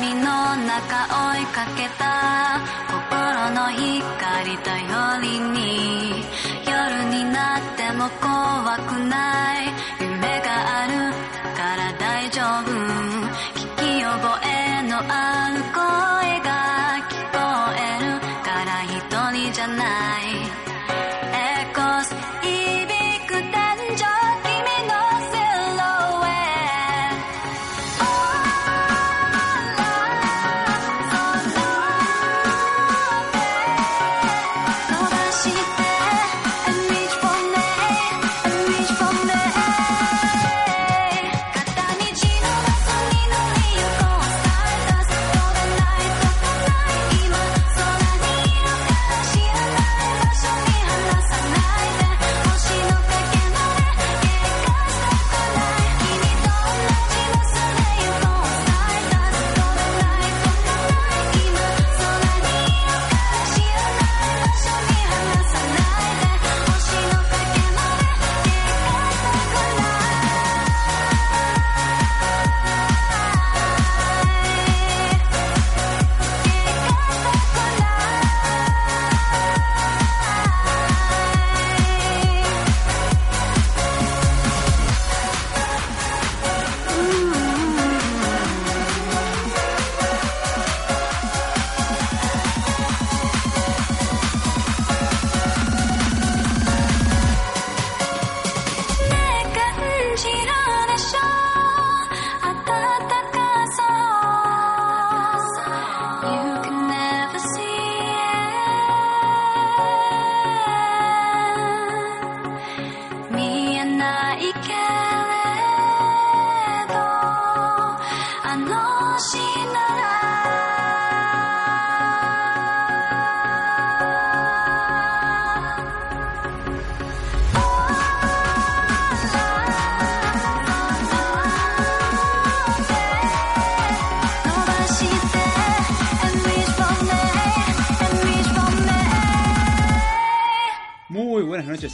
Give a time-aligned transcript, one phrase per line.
[0.00, 2.60] 闇の中追いかけた。
[2.86, 6.22] 心の光頼りに。
[6.64, 9.57] 夜になっても怖くない。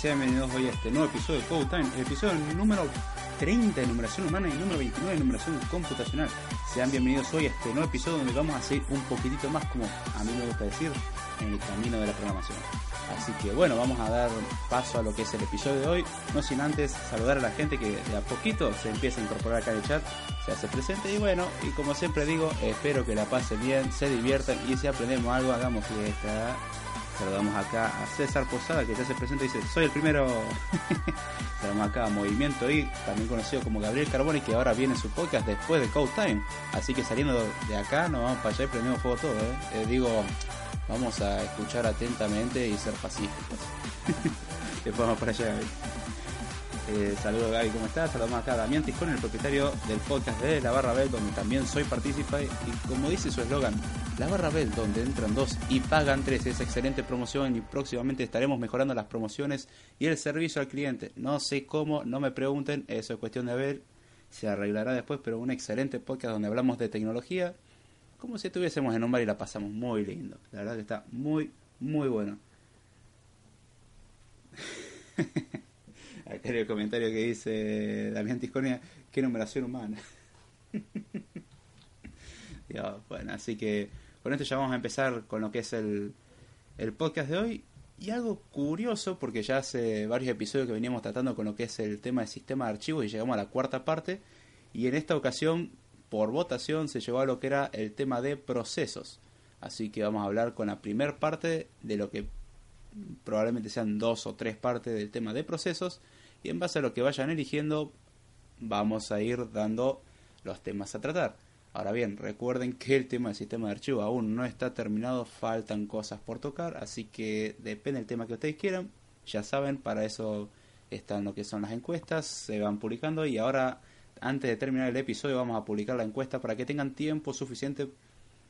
[0.05, 2.87] Sean bienvenidos hoy a este nuevo episodio de Code Time, el episodio número
[3.39, 6.29] 30 de numeración humana y número 29 de numeración computacional.
[6.75, 9.87] Sean bienvenidos hoy a este nuevo episodio donde vamos a seguir un poquitito más, como
[9.87, 10.93] a mí me gusta decir,
[11.41, 12.59] en el camino de la programación.
[13.17, 14.31] Así que bueno, vamos a dar
[14.69, 16.05] paso a lo que es el episodio de hoy,
[16.35, 19.63] no sin antes saludar a la gente que de a poquito se empieza a incorporar
[19.63, 20.03] acá en el chat,
[20.45, 24.11] se hace presente y bueno, y como siempre digo, espero que la pasen bien, se
[24.11, 26.55] diviertan y si aprendemos algo, hagamos fiesta.
[27.19, 30.27] Saludamos acá a César Posada que ya se presenta y dice, soy el primero.
[31.61, 35.47] Saludamos acá a Movimiento I, también conocido como Gabriel Carbone, que ahora viene su podcast
[35.47, 36.43] después de Code Time.
[36.73, 39.33] Así que saliendo de acá nos vamos para allá y prendemos fuego todo.
[39.33, 39.59] ¿eh?
[39.75, 40.25] Eh, digo,
[40.89, 43.59] vamos a escuchar atentamente y ser pacíficos.
[44.85, 46.04] Después vamos para allá, Gaby.
[46.87, 48.11] Eh, saludos Gaby, ¿cómo estás?
[48.11, 51.67] Saludamos acá a Damián Tiscón, el propietario del podcast de La Barra Bell, donde también
[51.67, 52.45] soy partícipe.
[52.45, 53.75] Y como dice su eslogan,
[54.19, 56.45] La Barra Bell, donde entran dos y pagan tres.
[56.45, 59.67] Es excelente promoción y próximamente estaremos mejorando las promociones
[59.99, 61.13] y el servicio al cliente.
[61.17, 63.83] No sé cómo, no me pregunten, eso es cuestión de ver,
[64.29, 67.55] se arreglará después, pero un excelente podcast donde hablamos de tecnología,
[68.19, 70.37] como si estuviésemos en un bar y la pasamos muy lindo.
[70.53, 71.51] La verdad que está muy,
[71.81, 72.39] muy bueno.
[76.35, 78.81] Acá el comentario que dice Damián Tisconia,
[79.11, 79.99] qué numeración humana.
[83.09, 83.89] Bueno, así que
[84.23, 86.13] con esto ya vamos a empezar con lo que es el,
[86.79, 87.65] el podcast de hoy.
[87.99, 91.79] Y algo curioso, porque ya hace varios episodios que veníamos tratando con lo que es
[91.79, 94.21] el tema del sistema de archivos y llegamos a la cuarta parte.
[94.73, 95.71] Y en esta ocasión,
[96.09, 99.21] por votación, se llevó a lo que era el tema de procesos.
[99.61, 102.27] Así que vamos a hablar con la primera parte de lo que
[103.23, 106.01] probablemente sean dos o tres partes del tema de procesos.
[106.45, 107.91] Y en base a lo que vayan eligiendo,
[108.61, 110.03] vamos a ir dando
[110.45, 111.37] los temas a tratar.
[111.73, 115.87] Ahora bien, recuerden que el tema del sistema de archivo aún no está terminado, faltan
[115.87, 118.91] cosas por tocar, así que depende del tema que ustedes quieran.
[119.27, 120.51] Ya saben, para eso
[120.91, 123.81] están lo que son las encuestas, se van publicando y ahora,
[124.21, 127.89] antes de terminar el episodio, vamos a publicar la encuesta para que tengan tiempo suficiente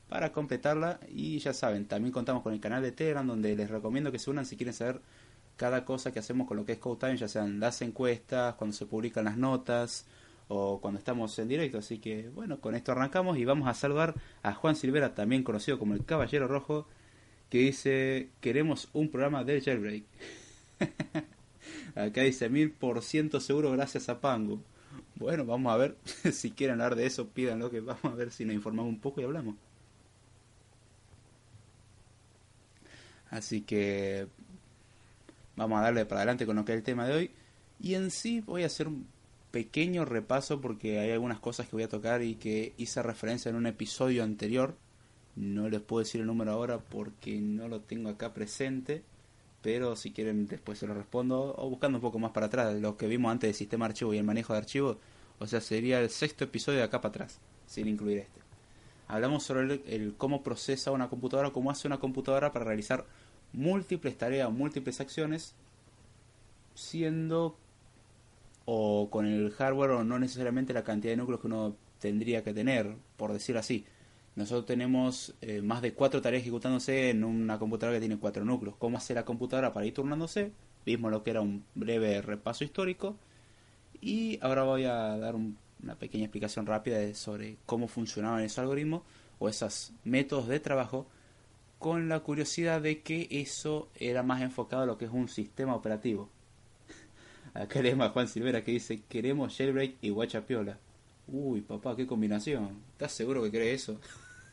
[0.08, 0.98] para completarla.
[1.08, 4.30] Y ya saben, también contamos con el canal de Telegram donde les recomiendo que se
[4.30, 5.00] unan si quieren saber
[5.56, 8.74] cada cosa que hacemos con lo que es Code Time, ya sean las encuestas, cuando
[8.74, 10.06] se publican las notas
[10.48, 11.78] o cuando estamos en directo.
[11.78, 15.78] Así que bueno, con esto arrancamos y vamos a saludar a Juan Silvera, también conocido
[15.78, 16.86] como el Caballero Rojo,
[17.50, 20.04] que dice, queremos un programa del jailbreak.
[21.94, 24.60] Acá dice mil por ciento seguro gracias a Pango.
[25.16, 25.96] Bueno, vamos a ver.
[26.32, 29.20] si quieren hablar de eso, pídanlo que vamos a ver si nos informamos un poco
[29.20, 29.54] y hablamos.
[33.30, 34.28] Así que
[35.56, 37.30] vamos a darle para adelante con lo que es el tema de hoy.
[37.80, 39.06] Y en sí voy a hacer un
[39.50, 43.56] pequeño repaso porque hay algunas cosas que voy a tocar y que hice referencia en
[43.56, 44.76] un episodio anterior.
[45.36, 49.02] No les puedo decir el número ahora porque no lo tengo acá presente.
[49.62, 51.54] Pero si quieren después se lo respondo.
[51.56, 52.74] O buscando un poco más para atrás.
[52.80, 54.96] Lo que vimos antes del sistema de archivo y el manejo de archivos.
[55.38, 57.38] O sea, sería el sexto episodio de acá para atrás.
[57.66, 58.40] Sin incluir este.
[59.06, 61.50] Hablamos sobre el, cómo procesa una computadora.
[61.50, 63.06] Cómo hace una computadora para realizar
[63.54, 65.54] múltiples tareas, múltiples acciones.
[66.74, 67.56] Siendo
[68.66, 72.52] o con el hardware o no necesariamente la cantidad de núcleos que uno tendría que
[72.54, 73.84] tener, por decir así.
[74.36, 78.74] Nosotros tenemos eh, más de cuatro tareas ejecutándose en una computadora que tiene cuatro núcleos.
[78.76, 80.50] ¿Cómo hace la computadora para ir turnándose?
[80.84, 83.16] Vimos lo que era un breve repaso histórico.
[84.00, 88.58] Y ahora voy a dar un- una pequeña explicación rápida de- sobre cómo funcionaban esos
[88.58, 89.02] algoritmos
[89.38, 91.06] o esos métodos de trabajo
[91.84, 95.74] con la curiosidad de que eso era más enfocado a lo que es un sistema
[95.74, 96.30] operativo.
[97.52, 100.78] Acá leemos a Juan Silvera que dice, queremos jailbreak y guachapiola.
[101.28, 102.80] Uy, papá, qué combinación.
[102.92, 104.00] ¿Estás seguro que crees eso?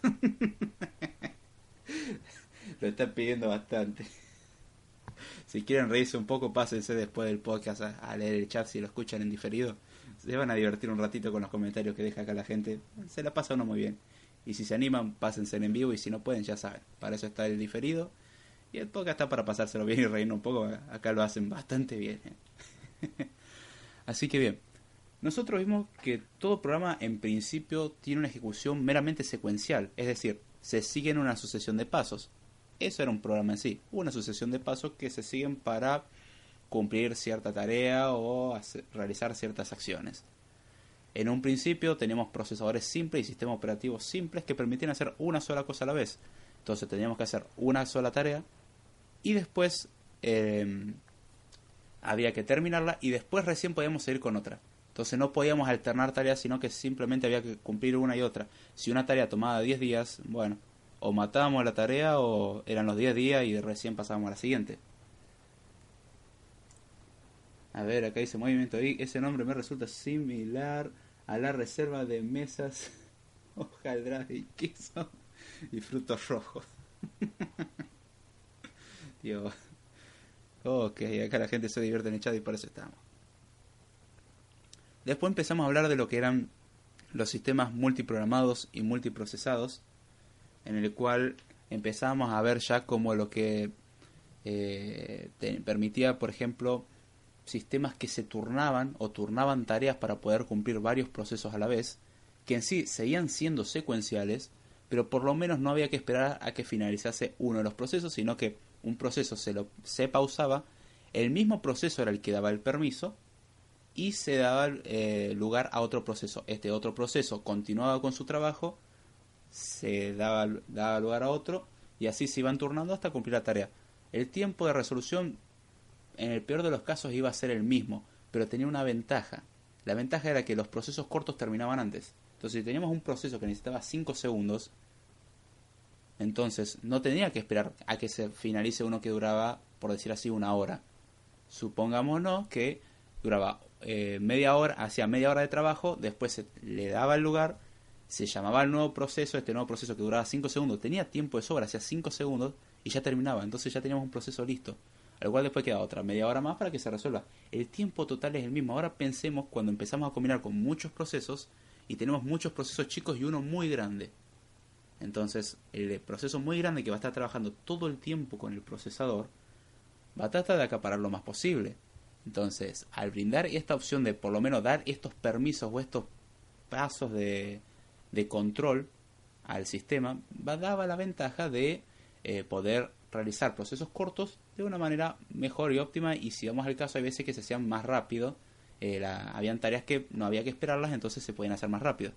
[2.82, 4.06] Lo están pidiendo bastante.
[5.46, 8.82] Si quieren reírse un poco, pásense después del podcast a, a leer el chat si
[8.82, 9.78] lo escuchan en diferido.
[10.18, 12.82] Se van a divertir un ratito con los comentarios que deja acá la gente.
[13.08, 13.98] Se la pasa uno muy bien.
[14.46, 16.82] Y si se animan, pásense en vivo y si no pueden, ya saben.
[17.00, 18.12] Para eso está el diferido.
[18.72, 20.70] Y el podcast está para pasárselo bien y reírnos un poco.
[20.90, 22.22] Acá lo hacen bastante bien.
[22.26, 23.28] ¿eh?
[24.06, 24.60] Así que bien.
[25.22, 29.92] Nosotros vimos que todo programa en principio tiene una ejecución meramente secuencial.
[29.96, 32.32] Es decir, se siguen una sucesión de pasos.
[32.80, 33.82] Eso era un programa en sí.
[33.92, 36.06] Una sucesión de pasos que se siguen para
[36.70, 38.60] cumplir cierta tarea o
[38.94, 40.24] realizar ciertas acciones.
[41.14, 45.64] En un principio teníamos procesadores simples y sistemas operativos simples que permitían hacer una sola
[45.64, 46.20] cosa a la vez.
[46.60, 48.44] Entonces teníamos que hacer una sola tarea
[49.24, 49.90] y después
[50.22, 50.94] eh,
[52.02, 54.60] había que terminarla y después recién podíamos seguir con otra.
[54.90, 58.48] Entonces no podíamos alternar tareas, sino que simplemente había que cumplir una y otra.
[58.76, 60.58] Si una tarea tomaba 10 días, bueno,
[61.00, 64.80] o matábamos la tarea o eran los 10 días y recién pasábamos a la siguiente.
[67.74, 68.98] A ver, acá dice movimiento ahí.
[69.00, 70.92] Ese nombre me resulta similar
[71.28, 72.92] a la reserva de mesas,
[73.56, 75.10] hojaldras y queso
[75.72, 76.66] y frutos rojos.
[79.24, 79.54] Dios.
[80.64, 82.96] Ok, acá la gente se divierte en el chat y por eso estamos.
[85.06, 86.50] Después empezamos a hablar de lo que eran
[87.14, 89.82] los sistemas multiprogramados y multiprocesados,
[90.66, 91.36] en el cual
[91.70, 93.72] empezamos a ver ya como lo que
[94.46, 96.86] eh, te permitía, por ejemplo,
[97.46, 102.00] sistemas que se turnaban o turnaban tareas para poder cumplir varios procesos a la vez,
[102.46, 104.52] que en sí seguían siendo secuenciales,
[104.90, 108.14] pero por lo menos no había que esperar a que finalizase uno de los procesos,
[108.14, 110.64] sino que un proceso se, lo, se pausaba,
[111.14, 113.16] el mismo proceso era el que daba el permiso
[113.94, 116.44] y se daba eh, lugar a otro proceso.
[116.48, 118.78] Este otro proceso continuaba con su trabajo,
[119.50, 121.68] se daba, daba lugar a otro
[122.00, 123.70] y así se iban turnando hasta cumplir la tarea.
[124.12, 125.38] El tiempo de resolución
[126.18, 129.44] en el peor de los casos iba a ser el mismo, pero tenía una ventaja.
[129.86, 132.14] La ventaja era que los procesos cortos terminaban antes.
[132.34, 134.72] Entonces, si teníamos un proceso que necesitaba 5 segundos,
[136.20, 140.30] entonces no tenía que esperar a que se finalice uno que duraba, por decir así,
[140.30, 140.82] una hora.
[141.50, 142.82] Supongámonos que
[143.24, 147.60] duraba eh, media hora, hacía media hora de trabajo, después se le daba el lugar,
[148.08, 151.44] se llamaba el nuevo proceso, este nuevo proceso que duraba 5 segundos, tenía tiempo de
[151.44, 152.54] sobra, hacía 5 segundos
[152.84, 154.76] y ya terminaba, entonces ya teníamos un proceso listo.
[155.22, 157.24] Al cual después queda otra media hora más para que se resuelva.
[157.52, 158.74] El tiempo total es el mismo.
[158.74, 161.48] Ahora pensemos cuando empezamos a combinar con muchos procesos
[161.88, 164.10] y tenemos muchos procesos chicos y uno muy grande.
[165.00, 168.62] Entonces, el proceso muy grande que va a estar trabajando todo el tiempo con el
[168.62, 169.28] procesador
[170.20, 171.76] va a tratar de acaparar lo más posible.
[172.26, 176.06] Entonces, al brindar esta opción de por lo menos dar estos permisos o estos
[176.70, 177.62] pasos de,
[178.12, 178.90] de control
[179.44, 181.84] al sistema, va daba la ventaja de
[182.24, 186.76] eh, poder realizar procesos cortos de una manera mejor y óptima y si vamos al
[186.76, 188.38] caso hay veces que se hacían más rápido
[188.80, 192.14] eh, la, habían tareas que no había que esperarlas entonces se podían hacer más rápido.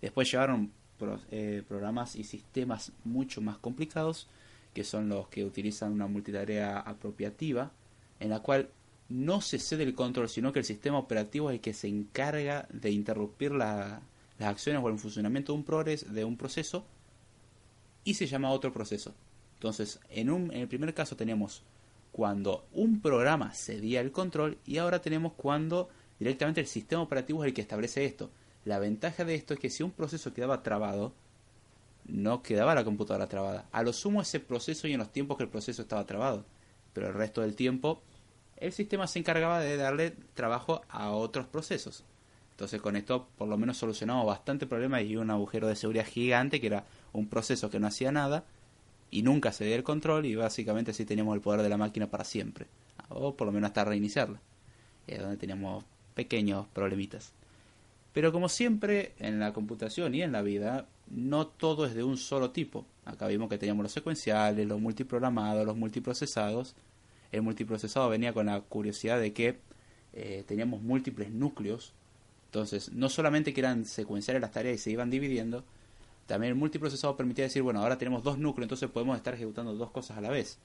[0.00, 4.28] Después llevaron pro, eh, programas y sistemas mucho más complicados
[4.74, 7.70] que son los que utilizan una multitarea apropiativa
[8.20, 8.70] en la cual
[9.08, 12.66] no se cede el control sino que el sistema operativo es el que se encarga
[12.72, 14.00] de interrumpir la,
[14.38, 16.84] las acciones o el funcionamiento de un, progres, de un proceso
[18.04, 19.14] y se llama otro proceso
[19.58, 21.62] entonces, en, un, en el primer caso tenemos
[22.12, 25.88] cuando un programa cedía el control y ahora tenemos cuando
[26.18, 28.30] Directamente el sistema operativo es el que establece esto.
[28.64, 31.12] La ventaja de esto es que si un proceso quedaba trabado,
[32.06, 33.66] no quedaba la computadora trabada.
[33.70, 36.44] A lo sumo ese proceso y en los tiempos que el proceso estaba trabado.
[36.92, 38.02] Pero el resto del tiempo
[38.56, 42.04] el sistema se encargaba de darle trabajo a otros procesos.
[42.50, 46.60] Entonces con esto por lo menos solucionamos bastante problema y un agujero de seguridad gigante
[46.60, 48.44] que era un proceso que no hacía nada
[49.10, 52.24] y nunca dio el control y básicamente así teníamos el poder de la máquina para
[52.24, 52.66] siempre.
[53.08, 54.40] O por lo menos hasta reiniciarla.
[55.06, 55.84] Donde teníamos
[56.14, 57.32] pequeños problemitas.
[58.12, 62.16] Pero como siempre en la computación y en la vida, no todo es de un
[62.16, 62.84] solo tipo.
[63.04, 66.74] Acá vimos que teníamos los secuenciales, los multiprogramados, los multiprocesados.
[67.32, 69.58] El multiprocesado venía con la curiosidad de que
[70.12, 71.92] eh, teníamos múltiples núcleos.
[72.46, 75.64] Entonces, no solamente que eran secuenciales las tareas y se iban dividiendo,
[76.28, 79.90] también el multiprocesado permitía decir, bueno, ahora tenemos dos núcleos, entonces podemos estar ejecutando dos
[79.90, 80.58] cosas a la vez.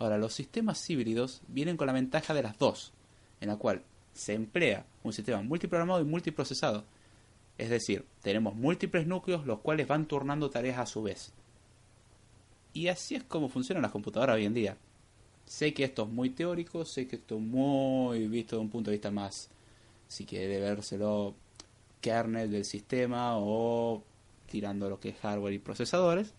[0.00, 2.92] Ahora, los sistemas híbridos vienen con la ventaja de las dos,
[3.40, 3.82] en la cual
[4.14, 6.84] se emplea un sistema multiprogramado y multiprocesado.
[7.56, 11.32] Es decir, tenemos múltiples núcleos los cuales van turnando tareas a su vez.
[12.72, 14.76] Y así es como funcionan las computadoras hoy en día.
[15.44, 18.90] Sé que esto es muy teórico, sé que esto es muy visto de un punto
[18.90, 19.50] de vista más,
[20.08, 21.36] si quiere vérselo,
[22.00, 24.02] kernel del sistema o
[24.46, 26.32] tirando lo que es hardware y procesadores,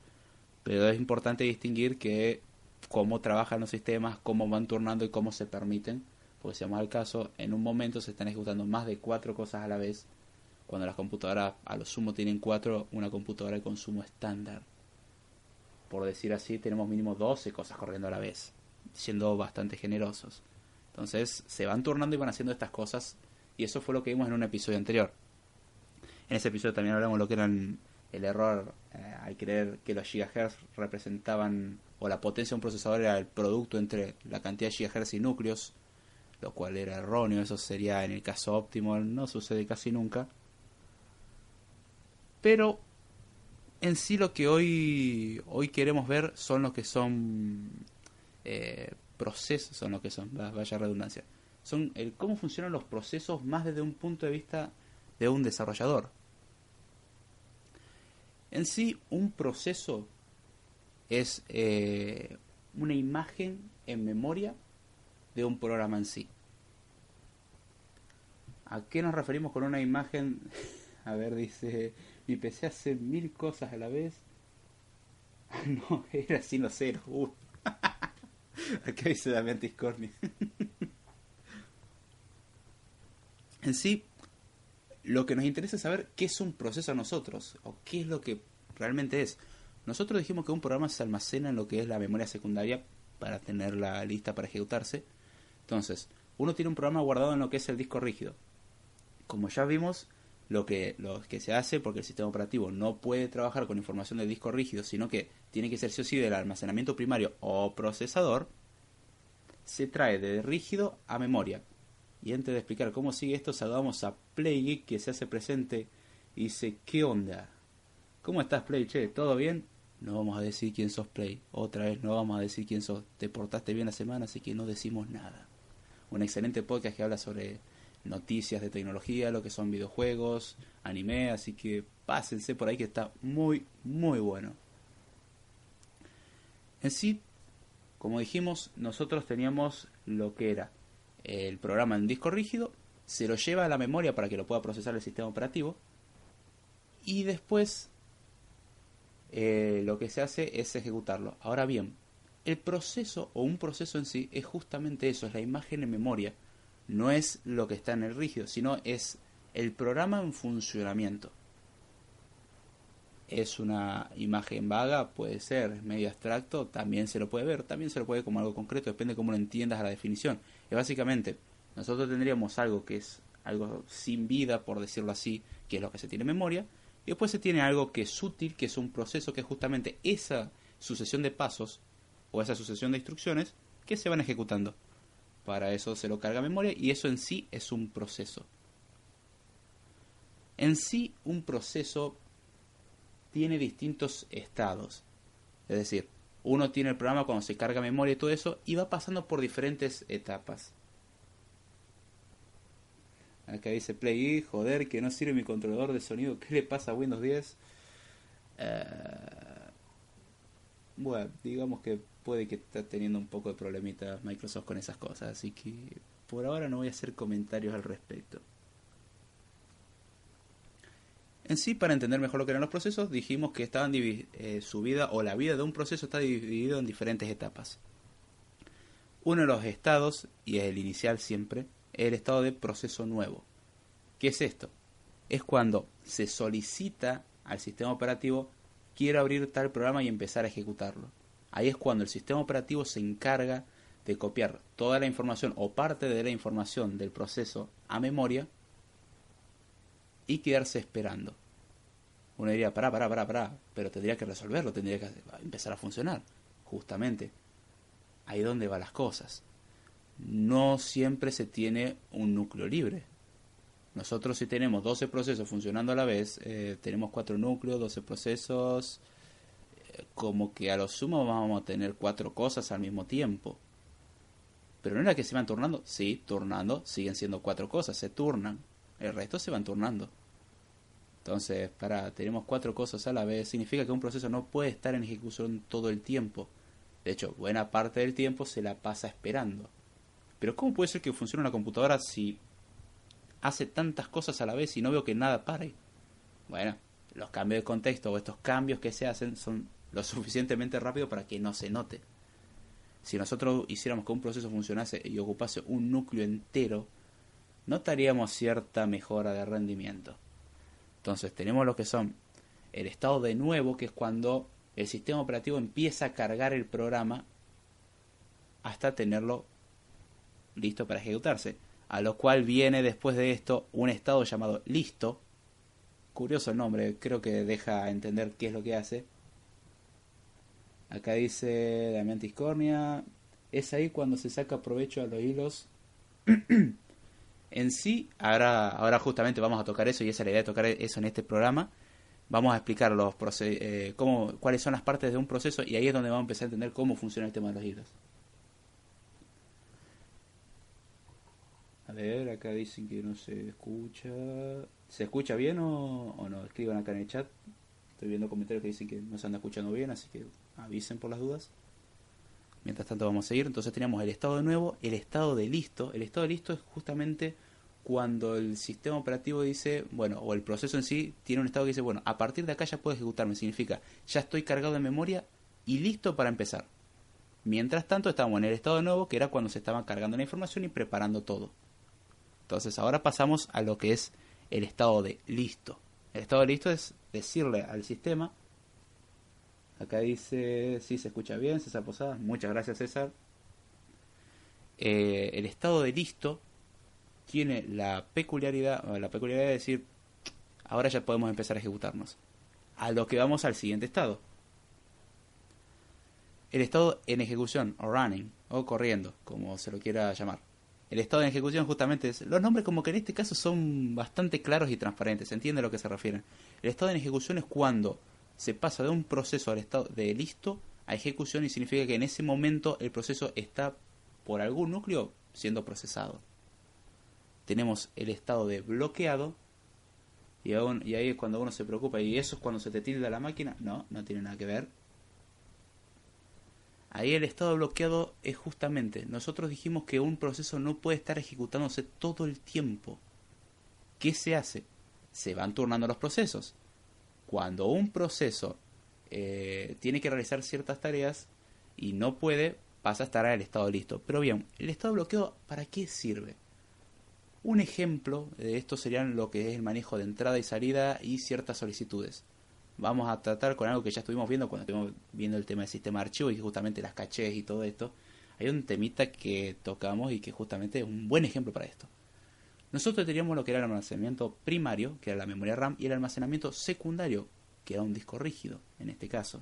[0.64, 2.42] pero es importante distinguir que
[2.90, 6.04] cómo trabajan los sistemas, cómo van turnando y cómo se permiten,
[6.42, 9.64] porque si vamos al caso, en un momento se están ejecutando más de cuatro cosas
[9.64, 10.06] a la vez,
[10.68, 14.62] cuando las computadoras a lo sumo tienen cuatro, una computadora de consumo estándar.
[15.90, 18.54] Por decir así, tenemos mínimo 12 cosas corriendo a la vez
[18.98, 20.42] siendo bastante generosos.
[20.92, 23.16] Entonces se van turnando y van haciendo estas cosas
[23.56, 25.12] y eso fue lo que vimos en un episodio anterior.
[26.30, 27.78] En ese episodio también hablamos de lo que eran
[28.12, 33.02] el error eh, al creer que los gigahertz representaban o la potencia de un procesador
[33.02, 35.74] era el producto entre la cantidad de gigahertz y núcleos,
[36.42, 40.28] lo cual era erróneo, eso sería en el caso óptimo, no sucede casi nunca.
[42.42, 42.80] Pero
[43.82, 47.70] en sí lo que hoy hoy queremos ver son los que son
[48.46, 51.24] eh, procesos son lo que son, vaya redundancia.
[51.64, 54.72] Son el cómo funcionan los procesos más desde un punto de vista
[55.20, 56.10] de un desarrollador.
[58.51, 60.08] En sí, un proceso
[61.10, 62.38] es eh,
[62.75, 64.56] una imagen en memoria
[65.36, 66.27] de un programa en sí.
[68.66, 70.42] ¿A qué nos referimos con una imagen?
[71.06, 71.94] A ver, dice,
[72.27, 74.20] mi PC hace mil cosas a la vez.
[75.66, 77.00] no, era sino cero.
[77.08, 77.30] Uh.
[77.63, 80.12] Acá dice Damián Tiscorni.
[83.62, 84.04] en sí,
[85.08, 88.08] lo que nos interesa es saber qué es un proceso a nosotros, o qué es
[88.08, 88.42] lo que
[88.76, 89.38] realmente es.
[89.86, 92.84] Nosotros dijimos que un programa se almacena en lo que es la memoria secundaria
[93.20, 95.06] para tenerla lista para ejecutarse.
[95.62, 98.36] Entonces, uno tiene un programa guardado en lo que es el disco rígido.
[99.28, 100.10] Como ya vimos,
[100.50, 100.98] lo que,
[101.30, 104.84] que se hace, porque el sistema operativo no puede trabajar con información del disco rígido,
[104.84, 108.50] sino que tiene que ser sí o sí del almacenamiento primario o procesador,
[109.64, 111.62] se trae de rígido a memoria.
[112.24, 115.88] Y antes de explicar cómo sigue esto, saludamos a PlayGeek que se hace presente
[116.36, 117.50] y dice, ¿qué onda?
[118.22, 118.86] ¿Cómo estás Play?
[118.86, 119.66] Che, ¿todo bien?
[120.02, 121.42] No vamos a decir quién sos Play.
[121.52, 123.04] Otra vez no vamos a decir quién sos.
[123.18, 125.48] Te portaste bien la semana, así que no decimos nada.
[126.12, 127.60] Un excelente podcast que habla sobre
[128.04, 133.12] noticias de tecnología, lo que son videojuegos, anime, así que pásense por ahí que está
[133.22, 134.54] muy, muy bueno.
[136.82, 137.22] En sí,
[137.98, 140.72] como dijimos, nosotros teníamos lo que era
[141.27, 142.72] el programa en disco rígido,
[143.05, 145.77] se lo lleva a la memoria para que lo pueda procesar el sistema operativo
[147.05, 147.89] y después
[149.31, 151.38] eh, lo que se hace es ejecutarlo.
[151.41, 151.96] Ahora bien,
[152.46, 156.34] el proceso o un proceso en sí es justamente eso, es la imagen en memoria.
[156.88, 159.17] No es lo que está en el rígido, sino es
[159.53, 161.31] el programa en funcionamiento.
[163.27, 168.00] Es una imagen vaga, puede ser, medio abstracto, también se lo puede ver, también se
[168.00, 170.39] lo puede ver como algo concreto, depende de cómo lo entiendas a la definición.
[170.70, 171.38] Y básicamente,
[171.76, 175.98] nosotros tendríamos algo que es algo sin vida, por decirlo así, que es lo que
[175.98, 176.66] se tiene en memoria,
[177.06, 179.98] y después se tiene algo que es útil, que es un proceso que es justamente
[180.04, 181.80] esa sucesión de pasos
[182.32, 183.54] o esa sucesión de instrucciones
[183.86, 184.76] que se van ejecutando.
[185.46, 188.46] Para eso se lo carga memoria y eso en sí es un proceso.
[190.58, 192.18] En sí un proceso
[193.32, 195.04] tiene distintos estados.
[195.70, 196.10] Es decir,
[196.48, 199.42] uno tiene el programa cuando se carga memoria y todo eso y va pasando por
[199.42, 200.72] diferentes etapas.
[203.48, 206.39] Acá dice Play, joder, que no sirve mi controlador de sonido.
[206.39, 207.58] ¿Qué le pasa a Windows 10?
[208.60, 208.84] Eh,
[210.96, 215.30] bueno, digamos que puede que esté teniendo un poco de problemita Microsoft con esas cosas,
[215.30, 218.42] así que por ahora no voy a hacer comentarios al respecto.
[221.50, 224.82] En sí, para entender mejor lo que eran los procesos, dijimos que estaban eh, su
[224.82, 227.80] vida o la vida de un proceso está dividido en diferentes etapas.
[229.24, 233.46] Uno de los estados, y es el inicial siempre, es el estado de proceso nuevo.
[234.20, 234.70] ¿Qué es esto?
[235.30, 238.50] Es cuando se solicita al sistema operativo
[238.96, 241.12] quiero abrir tal programa y empezar a ejecutarlo.
[241.51, 243.63] Ahí es cuando el sistema operativo se encarga
[244.06, 248.48] de copiar toda la información o parte de la información del proceso a memoria
[250.27, 251.34] y quedarse esperando.
[252.38, 255.10] Uno diría, pará, pará, pará, pará, pero tendría que resolverlo, tendría que
[255.41, 256.22] empezar a funcionar.
[256.65, 257.31] Justamente,
[258.27, 259.41] ahí donde van las cosas.
[260.19, 263.03] No siempre se tiene un núcleo libre.
[263.96, 269.00] Nosotros si tenemos 12 procesos funcionando a la vez, eh, tenemos 4 núcleos, 12 procesos,
[269.77, 273.57] eh, como que a lo sumo vamos a tener 4 cosas al mismo tiempo.
[274.84, 278.60] Pero no era que se van turnando, sí, turnando, siguen siendo 4 cosas, se turnan,
[279.00, 280.10] el resto se van turnando.
[281.27, 284.96] Entonces, para tenemos cuatro cosas a la vez, significa que un proceso no puede estar
[284.96, 286.48] en ejecución todo el tiempo.
[287.03, 289.69] De hecho, buena parte del tiempo se la pasa esperando.
[290.39, 292.38] Pero ¿cómo puede ser que funcione una computadora si
[293.41, 295.74] hace tantas cosas a la vez y no veo que nada pare?
[296.48, 296.77] Bueno,
[297.13, 301.27] los cambios de contexto o estos cambios que se hacen son lo suficientemente rápido para
[301.27, 302.00] que no se note.
[303.03, 306.88] Si nosotros hiciéramos que un proceso funcionase y ocupase un núcleo entero,
[307.65, 310.15] notaríamos cierta mejora de rendimiento.
[311.08, 312.16] Entonces tenemos lo que son
[312.74, 314.46] el estado de nuevo, que es cuando
[314.76, 317.24] el sistema operativo empieza a cargar el programa
[318.62, 319.46] hasta tenerlo
[320.56, 321.56] listo para ejecutarse.
[321.88, 325.22] A lo cual viene después de esto un estado llamado listo.
[326.14, 329.06] Curioso el nombre, creo que deja entender qué es lo que hace.
[330.90, 333.06] Acá dice Damián Tiscornia.
[333.54, 335.70] Es ahí cuando se saca provecho a los hilos
[337.51, 340.46] en sí, ahora, ahora justamente vamos a tocar eso y esa es la idea de
[340.46, 341.70] tocar eso en este programa.
[342.30, 345.75] Vamos a explicar los proce- eh, cómo, cuáles son las partes de un proceso y
[345.75, 347.88] ahí es donde vamos a empezar a entender cómo funciona el tema de los hilos.
[351.88, 354.10] A ver, acá dicen que no se escucha.
[354.90, 356.44] ¿Se escucha bien o, o no?
[356.44, 357.27] Escriban acá en el chat.
[357.92, 360.25] Estoy viendo comentarios que dicen que no se anda escuchando bien, así que
[360.57, 361.50] avisen por las dudas.
[362.68, 363.46] Mientras tanto vamos a seguir.
[363.46, 365.94] Entonces tenemos el estado de nuevo, el estado de listo.
[365.94, 367.34] El estado de listo es justamente
[367.82, 371.70] cuando el sistema operativo dice, bueno, o el proceso en sí tiene un estado que
[371.70, 373.36] dice, bueno, a partir de acá ya puedo ejecutarme.
[373.36, 375.24] Significa, ya estoy cargado de memoria
[375.66, 376.66] y listo para empezar.
[377.46, 380.24] Mientras tanto estábamos en el estado de nuevo, que era cuando se estaba cargando la
[380.24, 381.51] información y preparando todo.
[382.42, 384.12] Entonces ahora pasamos a lo que es
[384.51, 385.80] el estado de listo.
[386.14, 388.34] El estado de listo es decirle al sistema,
[389.79, 392.20] Acá dice, sí, se escucha bien, César Posadas.
[392.20, 393.11] Muchas gracias, César.
[394.77, 396.40] Eh, el estado de listo
[397.25, 399.85] tiene la peculiaridad, la peculiaridad de decir,
[400.66, 402.18] ahora ya podemos empezar a ejecutarnos.
[402.77, 404.20] A lo que vamos al siguiente estado.
[406.51, 410.40] El estado en ejecución, o running, o corriendo, como se lo quiera llamar.
[410.90, 412.13] El estado en ejecución justamente.
[412.25, 415.63] Los nombres como que en este caso son bastante claros y transparentes, se entiende a
[415.63, 416.24] lo que se refieren.
[416.61, 418.00] El estado en ejecución es cuando
[418.38, 422.04] se pasa de un proceso al estado de listo a ejecución y significa que en
[422.04, 423.76] ese momento el proceso está
[424.24, 426.22] por algún núcleo siendo procesado.
[427.46, 429.36] Tenemos el estado de bloqueado
[430.44, 432.80] y, aún- y ahí es cuando uno se preocupa y eso es cuando se te
[432.82, 433.56] tilda la máquina.
[433.60, 434.70] No, no tiene nada que ver.
[436.90, 441.84] Ahí el estado bloqueado es justamente, nosotros dijimos que un proceso no puede estar ejecutándose
[441.84, 442.98] todo el tiempo.
[444.00, 444.64] ¿Qué se hace?
[445.12, 446.56] Se van turnando los procesos
[447.27, 448.57] cuando un proceso
[449.11, 451.27] eh, tiene que realizar ciertas tareas
[451.75, 454.01] y no puede, pasa a estar en el estado listo.
[454.05, 456.35] Pero bien, el estado bloqueado, ¿para qué sirve?
[457.44, 461.20] Un ejemplo de esto serían lo que es el manejo de entrada y salida y
[461.20, 462.24] ciertas solicitudes.
[462.77, 465.70] Vamos a tratar con algo que ya estuvimos viendo cuando estuvimos viendo el tema del
[465.70, 467.92] sistema de archivos y justamente las cachés y todo esto.
[468.40, 471.87] Hay un temita que tocamos y que justamente es un buen ejemplo para esto.
[472.77, 475.94] Nosotros teníamos lo que era el almacenamiento primario, que era la memoria RAM, y el
[475.94, 477.27] almacenamiento secundario,
[477.66, 479.42] que era un disco rígido, en este caso.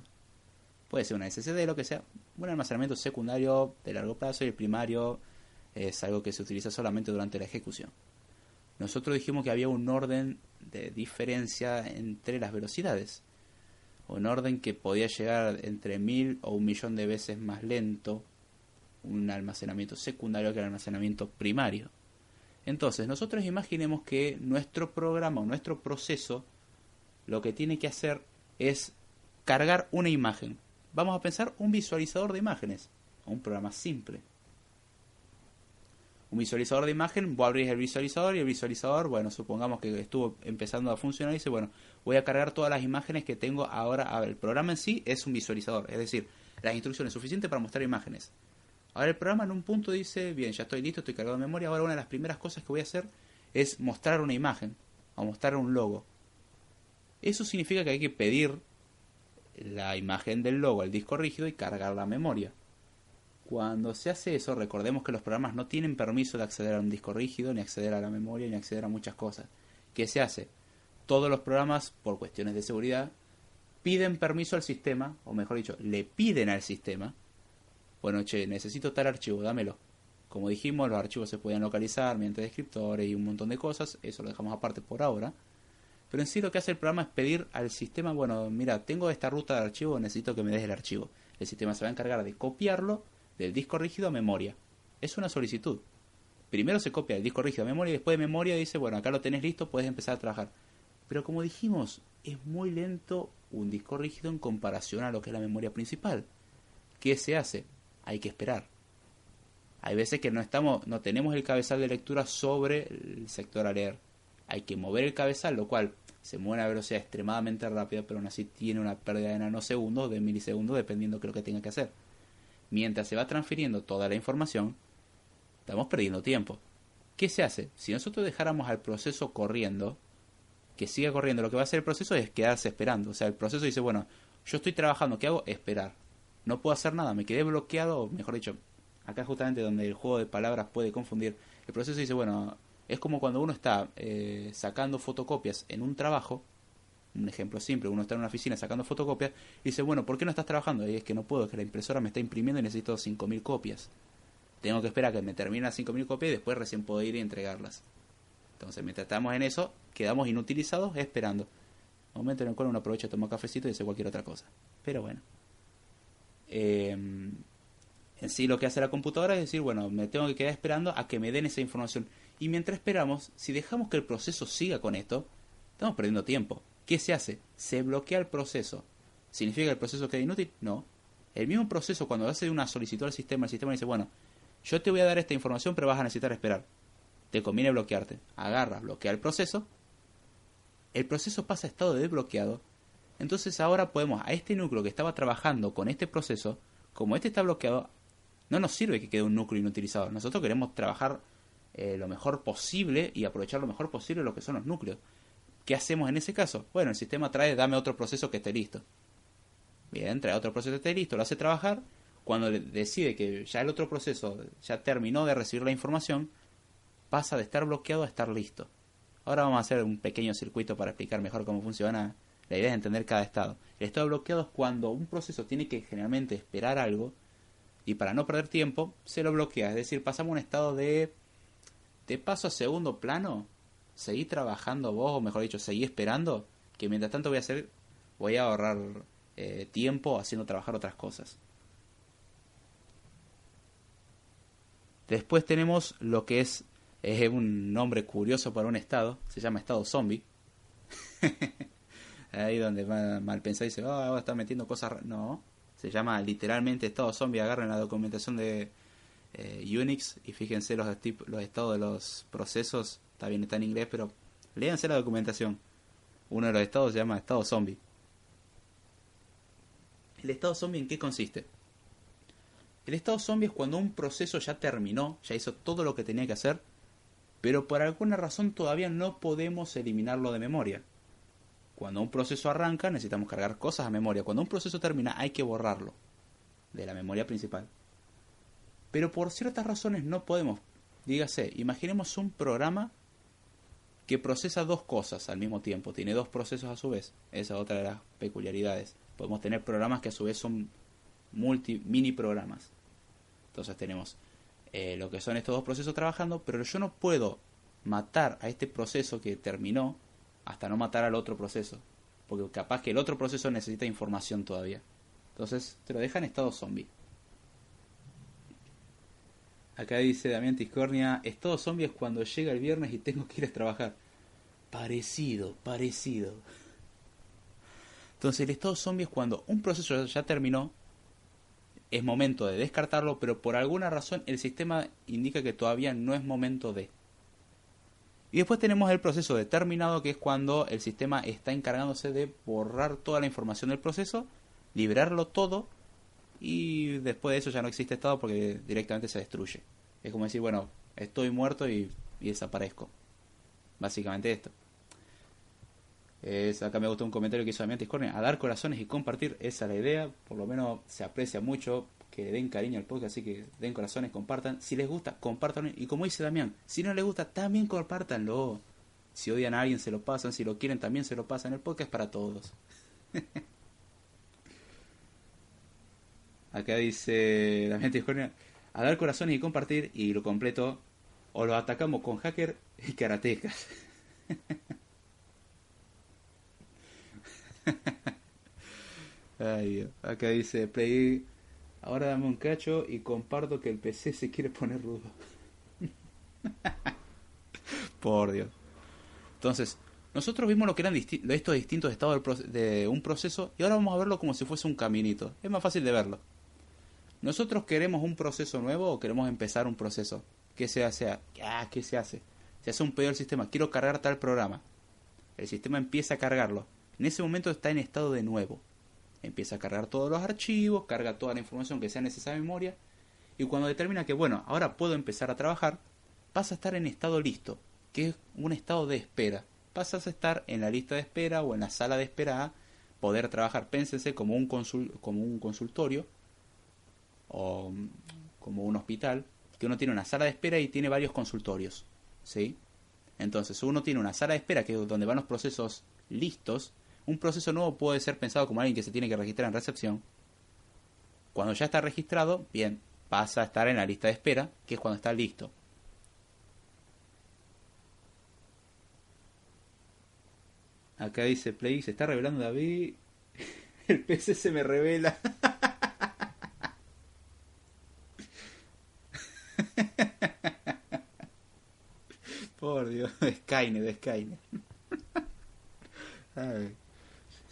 [0.88, 2.02] Puede ser una SSD, lo que sea.
[2.38, 5.20] Un almacenamiento secundario de largo plazo y el primario
[5.74, 7.90] es algo que se utiliza solamente durante la ejecución.
[8.78, 10.38] Nosotros dijimos que había un orden
[10.72, 13.22] de diferencia entre las velocidades.
[14.08, 18.24] Un orden que podía llegar entre mil o un millón de veces más lento
[19.02, 21.90] un almacenamiento secundario que el almacenamiento primario.
[22.66, 26.44] Entonces, nosotros imaginemos que nuestro programa o nuestro proceso
[27.26, 28.20] lo que tiene que hacer
[28.58, 28.92] es
[29.44, 30.58] cargar una imagen.
[30.92, 32.90] Vamos a pensar un visualizador de imágenes,
[33.24, 34.20] un programa simple.
[36.30, 40.36] un visualizador de imagen, vos abrís el visualizador y el visualizador, bueno, supongamos que estuvo
[40.42, 41.70] empezando a funcionar y dice, bueno,
[42.04, 44.04] voy a cargar todas las imágenes que tengo ahora.
[44.04, 46.28] A ver, el programa en sí es un visualizador, es decir,
[46.62, 48.32] las instrucciones suficientes para mostrar imágenes.
[48.96, 51.68] Ahora el programa en un punto dice, bien, ya estoy listo, estoy cargado de memoria,
[51.68, 53.06] ahora una de las primeras cosas que voy a hacer
[53.52, 54.74] es mostrar una imagen
[55.16, 56.06] o mostrar un logo.
[57.20, 58.58] Eso significa que hay que pedir
[59.54, 62.54] la imagen del logo al disco rígido y cargar la memoria.
[63.44, 66.88] Cuando se hace eso, recordemos que los programas no tienen permiso de acceder a un
[66.88, 69.44] disco rígido, ni acceder a la memoria, ni acceder a muchas cosas.
[69.92, 70.48] ¿Qué se hace?
[71.04, 73.12] Todos los programas, por cuestiones de seguridad,
[73.82, 77.12] piden permiso al sistema, o mejor dicho, le piden al sistema,
[78.06, 79.76] bueno, che, necesito tal archivo, dámelo.
[80.28, 84.22] Como dijimos, los archivos se pueden localizar mediante descriptores y un montón de cosas, eso
[84.22, 85.32] lo dejamos aparte por ahora.
[86.08, 89.10] Pero en sí lo que hace el programa es pedir al sistema, bueno, mira, tengo
[89.10, 91.10] esta ruta de archivo, necesito que me des el archivo.
[91.40, 93.02] El sistema se va a encargar de copiarlo
[93.38, 94.54] del disco rígido a memoria.
[95.00, 95.80] Es una solicitud.
[96.48, 99.10] Primero se copia el disco rígido a memoria y después de memoria dice, bueno, acá
[99.10, 100.52] lo tenés listo, puedes empezar a trabajar.
[101.08, 105.34] Pero como dijimos, es muy lento un disco rígido en comparación a lo que es
[105.34, 106.24] la memoria principal.
[107.00, 107.64] ¿Qué se hace?
[108.06, 108.66] Hay que esperar.
[109.82, 113.72] Hay veces que no estamos, no tenemos el cabezal de lectura sobre el sector a
[113.72, 113.98] leer.
[114.48, 115.92] Hay que mover el cabezal, lo cual
[116.22, 120.10] se mueve a una velocidad extremadamente rápida, pero aún así tiene una pérdida de nanosegundos,
[120.10, 121.90] de milisegundos, dependiendo de lo que tenga que hacer.
[122.70, 124.74] Mientras se va transfiriendo toda la información,
[125.60, 126.58] estamos perdiendo tiempo.
[127.16, 127.70] ¿Qué se hace?
[127.76, 129.96] Si nosotros dejáramos al proceso corriendo,
[130.76, 133.10] que siga corriendo, lo que va a hacer el proceso es quedarse esperando.
[133.10, 134.06] O sea, el proceso dice, bueno,
[134.44, 135.44] yo estoy trabajando, ¿qué hago?
[135.46, 135.92] Esperar.
[136.46, 138.56] No puedo hacer nada, me quedé bloqueado, o mejor dicho,
[139.04, 141.36] acá justamente donde el juego de palabras puede confundir.
[141.66, 142.56] El proceso dice, bueno,
[142.88, 146.42] es como cuando uno está eh, sacando fotocopias en un trabajo,
[147.16, 149.32] un ejemplo simple, uno está en una oficina sacando fotocopias
[149.64, 150.88] y dice, bueno, ¿por qué no estás trabajando?
[150.88, 153.42] Y es que no puedo, es que la impresora me está imprimiendo y necesito 5.000
[153.42, 153.88] copias.
[154.60, 157.16] Tengo que esperar a que me terminen las 5.000 copias y después recién puedo ir
[157.16, 157.82] y entregarlas.
[158.52, 161.46] Entonces, mientras estamos en eso, quedamos inutilizados esperando.
[162.14, 164.46] Momento en el cual uno aprovecha, toma cafecito y hace cualquier otra cosa.
[164.84, 165.20] Pero bueno.
[166.48, 166.96] Eh,
[168.20, 170.92] en sí lo que hace la computadora es decir, bueno, me tengo que quedar esperando
[170.96, 172.08] a que me den esa información.
[172.38, 175.26] Y mientras esperamos, si dejamos que el proceso siga con esto,
[175.72, 176.62] estamos perdiendo tiempo.
[176.86, 177.40] ¿Qué se hace?
[177.56, 178.84] Se bloquea el proceso.
[179.30, 180.50] ¿Significa que el proceso queda inútil?
[180.60, 180.84] No.
[181.34, 184.08] El mismo proceso, cuando hace una solicitud al sistema, el sistema dice, bueno,
[184.64, 186.64] yo te voy a dar esta información, pero vas a necesitar esperar.
[187.30, 188.18] Te conviene bloquearte.
[188.36, 189.66] Agarra, bloquea el proceso.
[190.94, 192.62] El proceso pasa a estado de desbloqueado.
[193.18, 196.58] Entonces ahora podemos, a este núcleo que estaba trabajando con este proceso,
[196.92, 197.88] como este está bloqueado,
[198.48, 200.10] no nos sirve que quede un núcleo inutilizado.
[200.10, 201.20] Nosotros queremos trabajar
[201.74, 204.98] eh, lo mejor posible y aprovechar lo mejor posible lo que son los núcleos.
[205.64, 206.66] ¿Qué hacemos en ese caso?
[206.72, 208.82] Bueno, el sistema trae, dame otro proceso que esté listo.
[209.90, 211.82] Bien, trae otro proceso que esté listo, lo hace trabajar.
[212.24, 216.30] Cuando decide que ya el otro proceso ya terminó de recibir la información,
[217.08, 218.68] pasa de estar bloqueado a estar listo.
[219.24, 222.14] Ahora vamos a hacer un pequeño circuito para explicar mejor cómo funciona.
[222.48, 223.56] La idea es entender cada estado.
[223.78, 227.12] El estado bloqueado es cuando un proceso tiene que generalmente esperar algo
[227.84, 229.70] y para no perder tiempo se lo bloquea.
[229.70, 231.12] Es decir, pasamos a un estado de
[232.06, 233.46] de paso a segundo plano,
[233.94, 236.46] seguí trabajando vos, o mejor dicho, seguí esperando,
[236.78, 237.68] que mientras tanto voy a hacer,
[238.18, 238.78] voy a ahorrar
[239.36, 241.38] eh, tiempo haciendo trabajar otras cosas.
[245.08, 246.64] Después tenemos lo que es,
[247.02, 250.22] es un nombre curioso para un estado, se llama estado zombie.
[252.36, 255.02] Ahí donde mal, mal pensado dice, oh, ahora está metiendo cosas.
[255.04, 255.42] No,
[255.76, 257.40] se llama literalmente estado zombie.
[257.40, 258.70] Agarren la documentación de
[259.32, 260.86] eh, Unix y fíjense los,
[261.26, 263.00] los estados de los procesos.
[263.12, 264.10] Está bien, está en inglés, pero
[264.54, 265.58] léanse la documentación.
[266.28, 267.78] Uno de los estados se llama estado zombie.
[270.22, 271.46] ¿El estado zombie en qué consiste?
[272.84, 276.26] El estado zombie es cuando un proceso ya terminó, ya hizo todo lo que tenía
[276.26, 276.60] que hacer,
[277.40, 280.82] pero por alguna razón todavía no podemos eliminarlo de memoria.
[281.76, 284.24] Cuando un proceso arranca necesitamos cargar cosas a memoria.
[284.24, 285.92] Cuando un proceso termina hay que borrarlo
[286.72, 287.68] de la memoria principal.
[288.90, 290.58] Pero por ciertas razones no podemos.
[291.04, 292.90] Dígase, imaginemos un programa
[294.06, 295.92] que procesa dos cosas al mismo tiempo.
[295.92, 297.12] Tiene dos procesos a su vez.
[297.30, 298.96] Esa es otra de las peculiaridades.
[299.16, 300.70] Podemos tener programas que a su vez son
[301.32, 302.70] multi, mini programas.
[303.48, 304.16] Entonces tenemos
[304.72, 307.38] eh, lo que son estos dos procesos trabajando, pero yo no puedo
[307.84, 309.96] matar a este proceso que terminó
[310.46, 311.78] hasta no matar al otro proceso.
[312.26, 314.80] Porque capaz que el otro proceso necesita información todavía.
[315.34, 316.86] Entonces te lo deja en estado zombie.
[319.76, 323.48] Acá dice Damián Tiscornia, estado zombie es cuando llega el viernes y tengo que ir
[323.48, 323.94] a trabajar.
[324.70, 326.32] Parecido, parecido.
[328.14, 330.70] Entonces el estado zombie es cuando un proceso ya terminó,
[331.90, 336.24] es momento de descartarlo, pero por alguna razón el sistema indica que todavía no es
[336.24, 336.88] momento de.
[338.32, 342.96] Y después tenemos el proceso determinado, que es cuando el sistema está encargándose de borrar
[342.96, 344.26] toda la información del proceso,
[344.74, 345.68] liberarlo todo,
[346.40, 349.62] y después de eso ya no existe estado porque directamente se destruye.
[350.02, 352.88] Es como decir, bueno, estoy muerto y, desaparezco.
[353.78, 354.50] Básicamente esto.
[356.22, 358.16] Es, acá me gustó un comentario que hizo Damián Tiscornia.
[358.16, 360.10] A dar corazones y compartir, esa es la idea.
[360.28, 364.10] Por lo menos se aprecia mucho que den cariño al podcast, así que den corazones,
[364.10, 364.62] compartan.
[364.62, 365.74] Si les gusta, compartan.
[365.76, 368.62] Y como dice Damián, si no les gusta, también compártanlo.
[369.12, 370.32] Si odian a alguien, se lo pasan.
[370.32, 371.52] Si lo quieren, también se lo pasan.
[371.52, 372.54] El podcast para todos.
[376.52, 378.32] Acá dice Damián Tiscornia.
[378.72, 379.90] A dar corazones y compartir.
[379.92, 380.80] Y lo completo.
[381.34, 383.66] O lo atacamos con hacker y karatecas.
[389.38, 389.90] Ay, Dios.
[390.02, 391.26] Acá dice Play.
[391.86, 395.00] Ahora dame un cacho y comparto que el PC se quiere poner rudo.
[398.00, 398.48] Por Dios.
[399.34, 399.76] Entonces,
[400.14, 402.22] nosotros vimos lo que eran disti- estos distintos estados
[402.52, 405.32] de un proceso y ahora vamos a verlo como si fuese un caminito.
[405.42, 406.18] Es más fácil de verlo.
[407.22, 410.22] Nosotros queremos un proceso nuevo o queremos empezar un proceso.
[410.54, 411.18] ¿Qué se hace?
[411.42, 412.20] Ah, ¿qué se hace?
[412.64, 413.48] Se hace un pedido al sistema.
[413.48, 414.60] Quiero cargar tal programa.
[415.36, 416.66] El sistema empieza a cargarlo.
[416.98, 418.60] En ese momento está en estado de nuevo.
[419.22, 422.76] Empieza a cargar todos los archivos, carga toda la información que sea necesaria en memoria.
[423.38, 425.78] Y cuando determina que, bueno, ahora puedo empezar a trabajar,
[426.32, 427.58] pasa a estar en estado listo,
[427.92, 429.44] que es un estado de espera.
[429.72, 432.52] Pasas a estar en la lista de espera o en la sala de espera
[433.00, 433.68] poder trabajar.
[433.68, 436.06] Pénsense como un, consul- como un consultorio
[437.28, 437.88] o mm,
[438.40, 439.24] como un hospital,
[439.58, 441.84] que uno tiene una sala de espera y tiene varios consultorios.
[442.24, 442.56] ¿Sí?
[443.18, 446.72] Entonces, uno tiene una sala de espera que es donde van los procesos listos.
[447.06, 450.02] Un proceso nuevo puede ser pensado como alguien que se tiene que registrar en recepción.
[451.32, 454.80] Cuando ya está registrado, bien, pasa a estar en la lista de espera, que es
[454.80, 455.50] cuando está listo.
[460.98, 462.94] Acá dice Play, se está revelando David.
[463.88, 465.18] El PC se me revela.
[472.58, 474.38] Por Dios, Skynet, Skynet.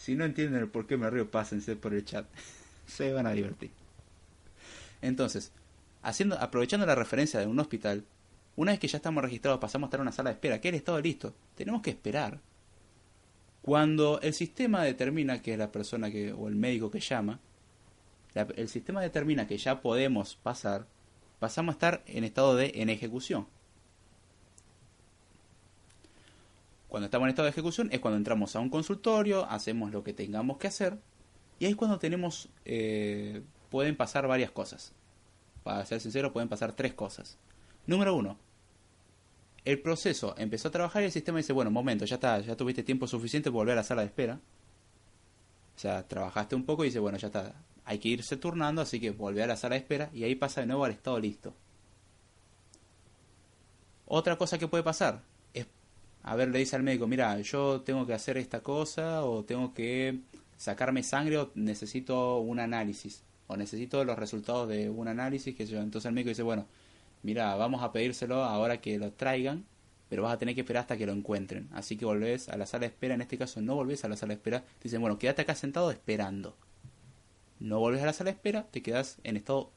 [0.05, 2.27] Si no entienden el por qué me río, pásense por el chat.
[2.87, 3.71] Se van a divertir.
[5.01, 5.51] Entonces,
[6.03, 8.05] haciendo, aprovechando la referencia de un hospital,
[8.57, 10.69] una vez que ya estamos registrados, pasamos a estar en una sala de espera, que
[10.69, 11.35] el estado listo.
[11.55, 12.39] Tenemos que esperar.
[13.63, 17.41] Cuando el sistema determina que es la persona que, o el médico que llama,
[18.35, 20.87] la- el sistema determina que ya podemos pasar,
[21.39, 23.47] pasamos a estar en estado de en ejecución.
[26.95, 30.13] Cuando estamos en estado de ejecución es cuando entramos a un consultorio, hacemos lo que
[30.13, 30.97] tengamos que hacer
[31.59, 34.93] y ahí es cuando tenemos, eh, pueden pasar varias cosas.
[35.65, 37.37] Para ser sincero, pueden pasar tres cosas.
[37.89, 38.39] Número uno,
[39.65, 42.85] el proceso empezó a trabajar y el sistema dice, bueno, momento, ya está, ya tuviste
[42.85, 44.39] tiempo suficiente para volver a la sala de espera.
[45.77, 49.01] O sea, trabajaste un poco y dice, bueno, ya está, hay que irse turnando, así
[49.01, 51.55] que volver a la sala de espera y ahí pasa de nuevo al estado listo.
[54.07, 55.34] Otra cosa que puede pasar
[56.25, 59.75] a ver, le dice al médico, mira, yo tengo que hacer esta cosa o tengo
[59.75, 60.21] que
[60.57, 65.81] sacarme sangre o necesito un análisis o necesito los resultados de un análisis que yo.
[65.81, 66.67] Entonces el médico dice, bueno,
[67.23, 69.67] mira, vamos a pedírselo ahora que lo traigan,
[70.09, 71.69] pero vas a tener que esperar hasta que lo encuentren.
[71.73, 74.17] Así que volvés a la sala de espera, en este caso no volvés a la
[74.17, 76.57] sala de espera, te dicen, bueno, quédate acá sentado esperando.
[77.61, 79.71] No volvés a la sala de espera, te quedas en estado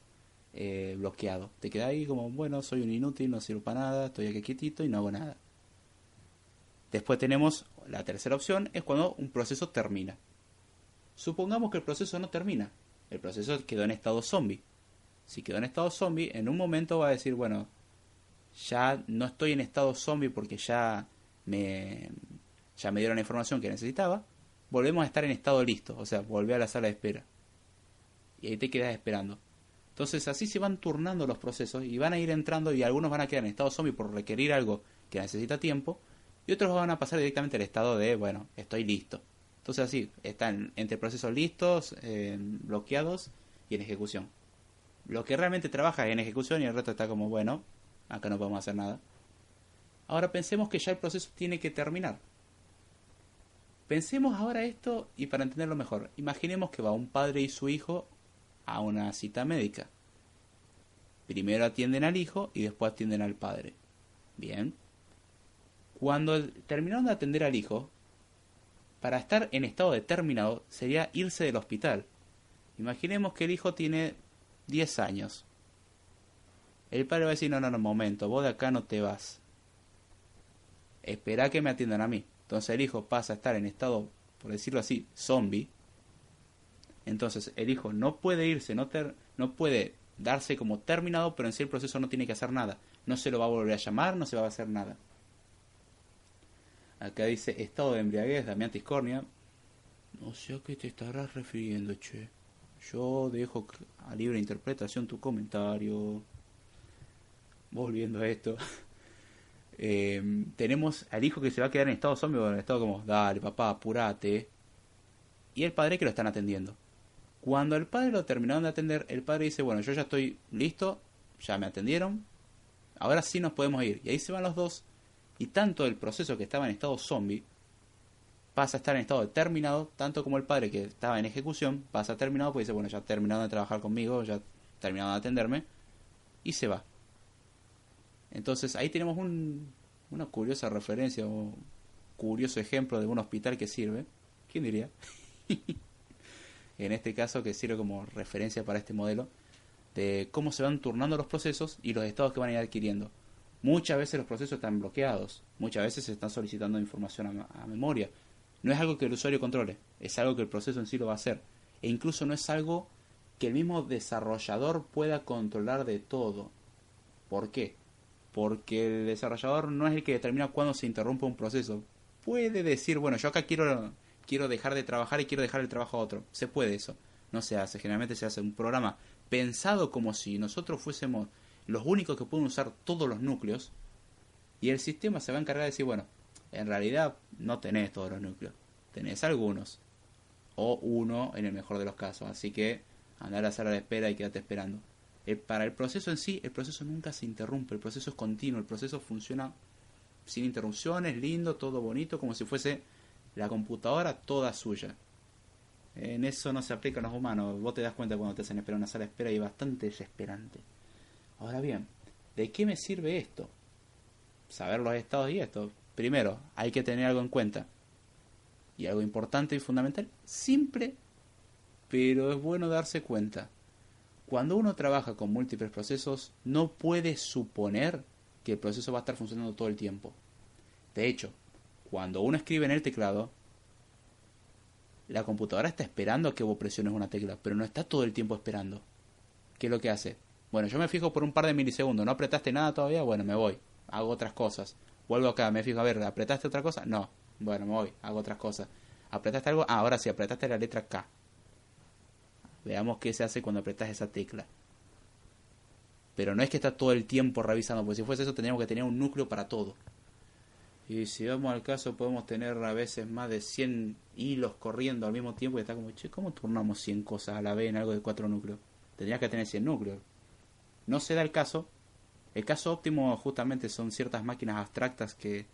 [0.54, 1.50] eh, bloqueado.
[1.60, 4.82] Te quedas ahí como, bueno, soy un inútil, no sirvo para nada, estoy aquí quietito
[4.82, 5.36] y no hago nada.
[6.92, 10.16] Después tenemos la tercera opción, es cuando un proceso termina.
[11.14, 12.70] Supongamos que el proceso no termina,
[13.10, 14.62] el proceso quedó en estado zombie.
[15.26, 17.68] Si quedó en estado zombie, en un momento va a decir, bueno,
[18.68, 21.06] ya no estoy en estado zombie porque ya
[21.44, 22.10] me,
[22.76, 24.24] ya me dieron la información que necesitaba.
[24.70, 27.24] Volvemos a estar en estado listo, o sea, volver a la sala de espera.
[28.40, 29.38] Y ahí te quedas esperando.
[29.90, 33.20] Entonces así se van turnando los procesos y van a ir entrando y algunos van
[33.20, 36.00] a quedar en estado zombie por requerir algo que necesita tiempo
[36.48, 39.20] y otros van a pasar directamente al estado de, bueno, estoy listo.
[39.58, 43.30] Entonces así, están entre procesos listos, eh, bloqueados
[43.68, 44.30] y en ejecución.
[45.06, 47.62] Lo que realmente trabaja es en ejecución y el resto está como, bueno,
[48.08, 48.98] acá no podemos hacer nada.
[50.06, 52.18] Ahora pensemos que ya el proceso tiene que terminar.
[53.86, 58.08] Pensemos ahora esto y para entenderlo mejor, imaginemos que va un padre y su hijo
[58.64, 59.90] a una cita médica.
[61.26, 63.74] Primero atienden al hijo y después atienden al padre.
[64.38, 64.72] Bien.
[65.98, 67.90] Cuando terminaron de atender al hijo,
[69.00, 72.04] para estar en estado determinado sería irse del hospital.
[72.78, 74.14] Imaginemos que el hijo tiene
[74.68, 75.44] 10 años.
[76.90, 79.40] El padre va a decir, no, no, no, momento, vos de acá no te vas.
[81.02, 82.24] Espera que me atiendan a mí.
[82.42, 84.08] Entonces el hijo pasa a estar en estado,
[84.40, 85.68] por decirlo así, zombie.
[87.06, 91.52] Entonces el hijo no puede irse, no, ter- no puede darse como terminado, pero en
[91.52, 92.78] sí el proceso no tiene que hacer nada.
[93.06, 94.96] No se lo va a volver a llamar, no se va a hacer nada.
[97.00, 99.24] Acá dice estado de embriaguez, Damián Tiscornia.
[100.20, 102.28] No sé a qué te estarás refiriendo, che.
[102.92, 103.66] Yo dejo
[104.06, 106.22] a libre interpretación tu comentario.
[107.70, 108.56] Volviendo a esto.
[109.80, 113.00] Eh, tenemos al hijo que se va a quedar en estado zombie en estado como,
[113.06, 114.48] dale papá, apurate.
[115.54, 116.74] Y el padre que lo están atendiendo.
[117.40, 121.00] Cuando el padre lo terminaron de atender, el padre dice, bueno, yo ya estoy listo,
[121.40, 122.24] ya me atendieron,
[122.98, 124.00] ahora sí nos podemos ir.
[124.02, 124.82] Y ahí se van los dos,
[125.38, 127.44] y tanto el proceso que estaba en estado zombie
[128.54, 132.14] pasa a estar en estado determinado, tanto como el padre que estaba en ejecución pasa
[132.14, 134.40] a terminado, pues dice, bueno, ya terminaron de trabajar conmigo, ya
[134.80, 135.64] terminaron de atenderme,
[136.42, 136.84] y se va.
[138.32, 139.72] Entonces ahí tenemos un,
[140.10, 141.54] una curiosa referencia o
[142.16, 144.04] curioso ejemplo de un hospital que sirve.
[144.50, 144.90] ¿Quién diría?
[146.78, 149.28] en este caso que sirve como referencia para este modelo
[149.94, 153.10] de cómo se van turnando los procesos y los estados que van a ir adquiriendo.
[153.62, 158.08] Muchas veces los procesos están bloqueados, muchas veces se está solicitando información a, a memoria.
[158.62, 161.06] No es algo que el usuario controle, es algo que el proceso en sí lo
[161.06, 161.40] va a hacer.
[161.82, 162.88] E incluso no es algo
[163.38, 166.50] que el mismo desarrollador pueda controlar de todo.
[167.28, 167.74] ¿Por qué?
[168.32, 171.82] Porque el desarrollador no es el que determina cuándo se interrumpe un proceso.
[172.24, 173.92] Puede decir, bueno, yo acá quiero,
[174.26, 176.24] quiero dejar de trabajar y quiero dejar el trabajo a otro.
[176.32, 176.96] Se puede eso.
[177.32, 177.78] No se hace.
[177.78, 178.96] Generalmente se hace un programa
[179.28, 181.28] pensado como si nosotros fuésemos
[181.68, 183.70] los únicos que pueden usar todos los núcleos.
[184.60, 186.04] Y el sistema se va a encargar de decir, bueno,
[186.50, 188.54] en realidad no tenés todos los núcleos.
[188.92, 189.78] Tenés algunos.
[190.56, 192.28] O uno en el mejor de los casos.
[192.28, 192.82] Así que
[193.20, 194.80] andar a la sala de espera y quédate esperando.
[195.26, 198.58] Eh, para el proceso en sí, el proceso nunca se interrumpe, el proceso es continuo,
[198.58, 199.52] el proceso funciona
[200.24, 202.82] sin interrupciones, lindo, todo bonito, como si fuese
[203.34, 204.96] la computadora toda suya.
[205.94, 208.58] En eso no se aplica a los humanos, vos te das cuenta cuando te hacen
[208.58, 210.60] esperar una sala de espera y bastante desesperante.
[211.38, 211.86] Ahora bien,
[212.36, 213.48] ¿de qué me sirve esto?
[214.48, 215.70] Saber los estados y esto.
[215.94, 217.66] Primero, hay que tener algo en cuenta.
[218.76, 220.94] Y algo importante y fundamental, simple,
[221.88, 223.50] pero es bueno darse cuenta.
[224.26, 228.04] Cuando uno trabaja con múltiples procesos, no puede suponer
[228.44, 230.12] que el proceso va a estar funcionando todo el tiempo.
[230.94, 231.32] De hecho,
[231.90, 233.30] cuando uno escribe en el teclado,
[235.08, 238.12] la computadora está esperando a que vos presiones una tecla, pero no está todo el
[238.12, 238.82] tiempo esperando.
[239.58, 240.16] ¿Qué es lo que hace?
[240.50, 243.34] Bueno, yo me fijo por un par de milisegundos, no apretaste nada todavía, bueno, me
[243.34, 243.58] voy,
[243.88, 244.76] hago otras cosas.
[245.08, 246.84] Vuelvo acá, me fijo, a ver, ¿apretaste otra cosa?
[246.86, 248.68] No, bueno, me voy, hago otras cosas.
[249.10, 249.64] ¿Apretaste algo?
[249.68, 251.06] Ah, ahora sí, apretaste la letra K.
[252.64, 254.46] Veamos qué se hace cuando apretas esa tecla.
[256.14, 258.66] Pero no es que está todo el tiempo revisando, porque si fuese eso tendríamos que
[258.66, 259.74] tener un núcleo para todo.
[260.88, 265.12] Y si vamos al caso, podemos tener a veces más de 100 hilos corriendo al
[265.12, 267.92] mismo tiempo y está como, che, ¿cómo turnamos 100 cosas a la vez en algo
[267.92, 268.58] de cuatro núcleos?
[268.96, 269.98] Tendrías que tener 100 núcleos.
[270.88, 271.68] No se da el caso.
[272.34, 275.46] El caso óptimo justamente son ciertas máquinas abstractas que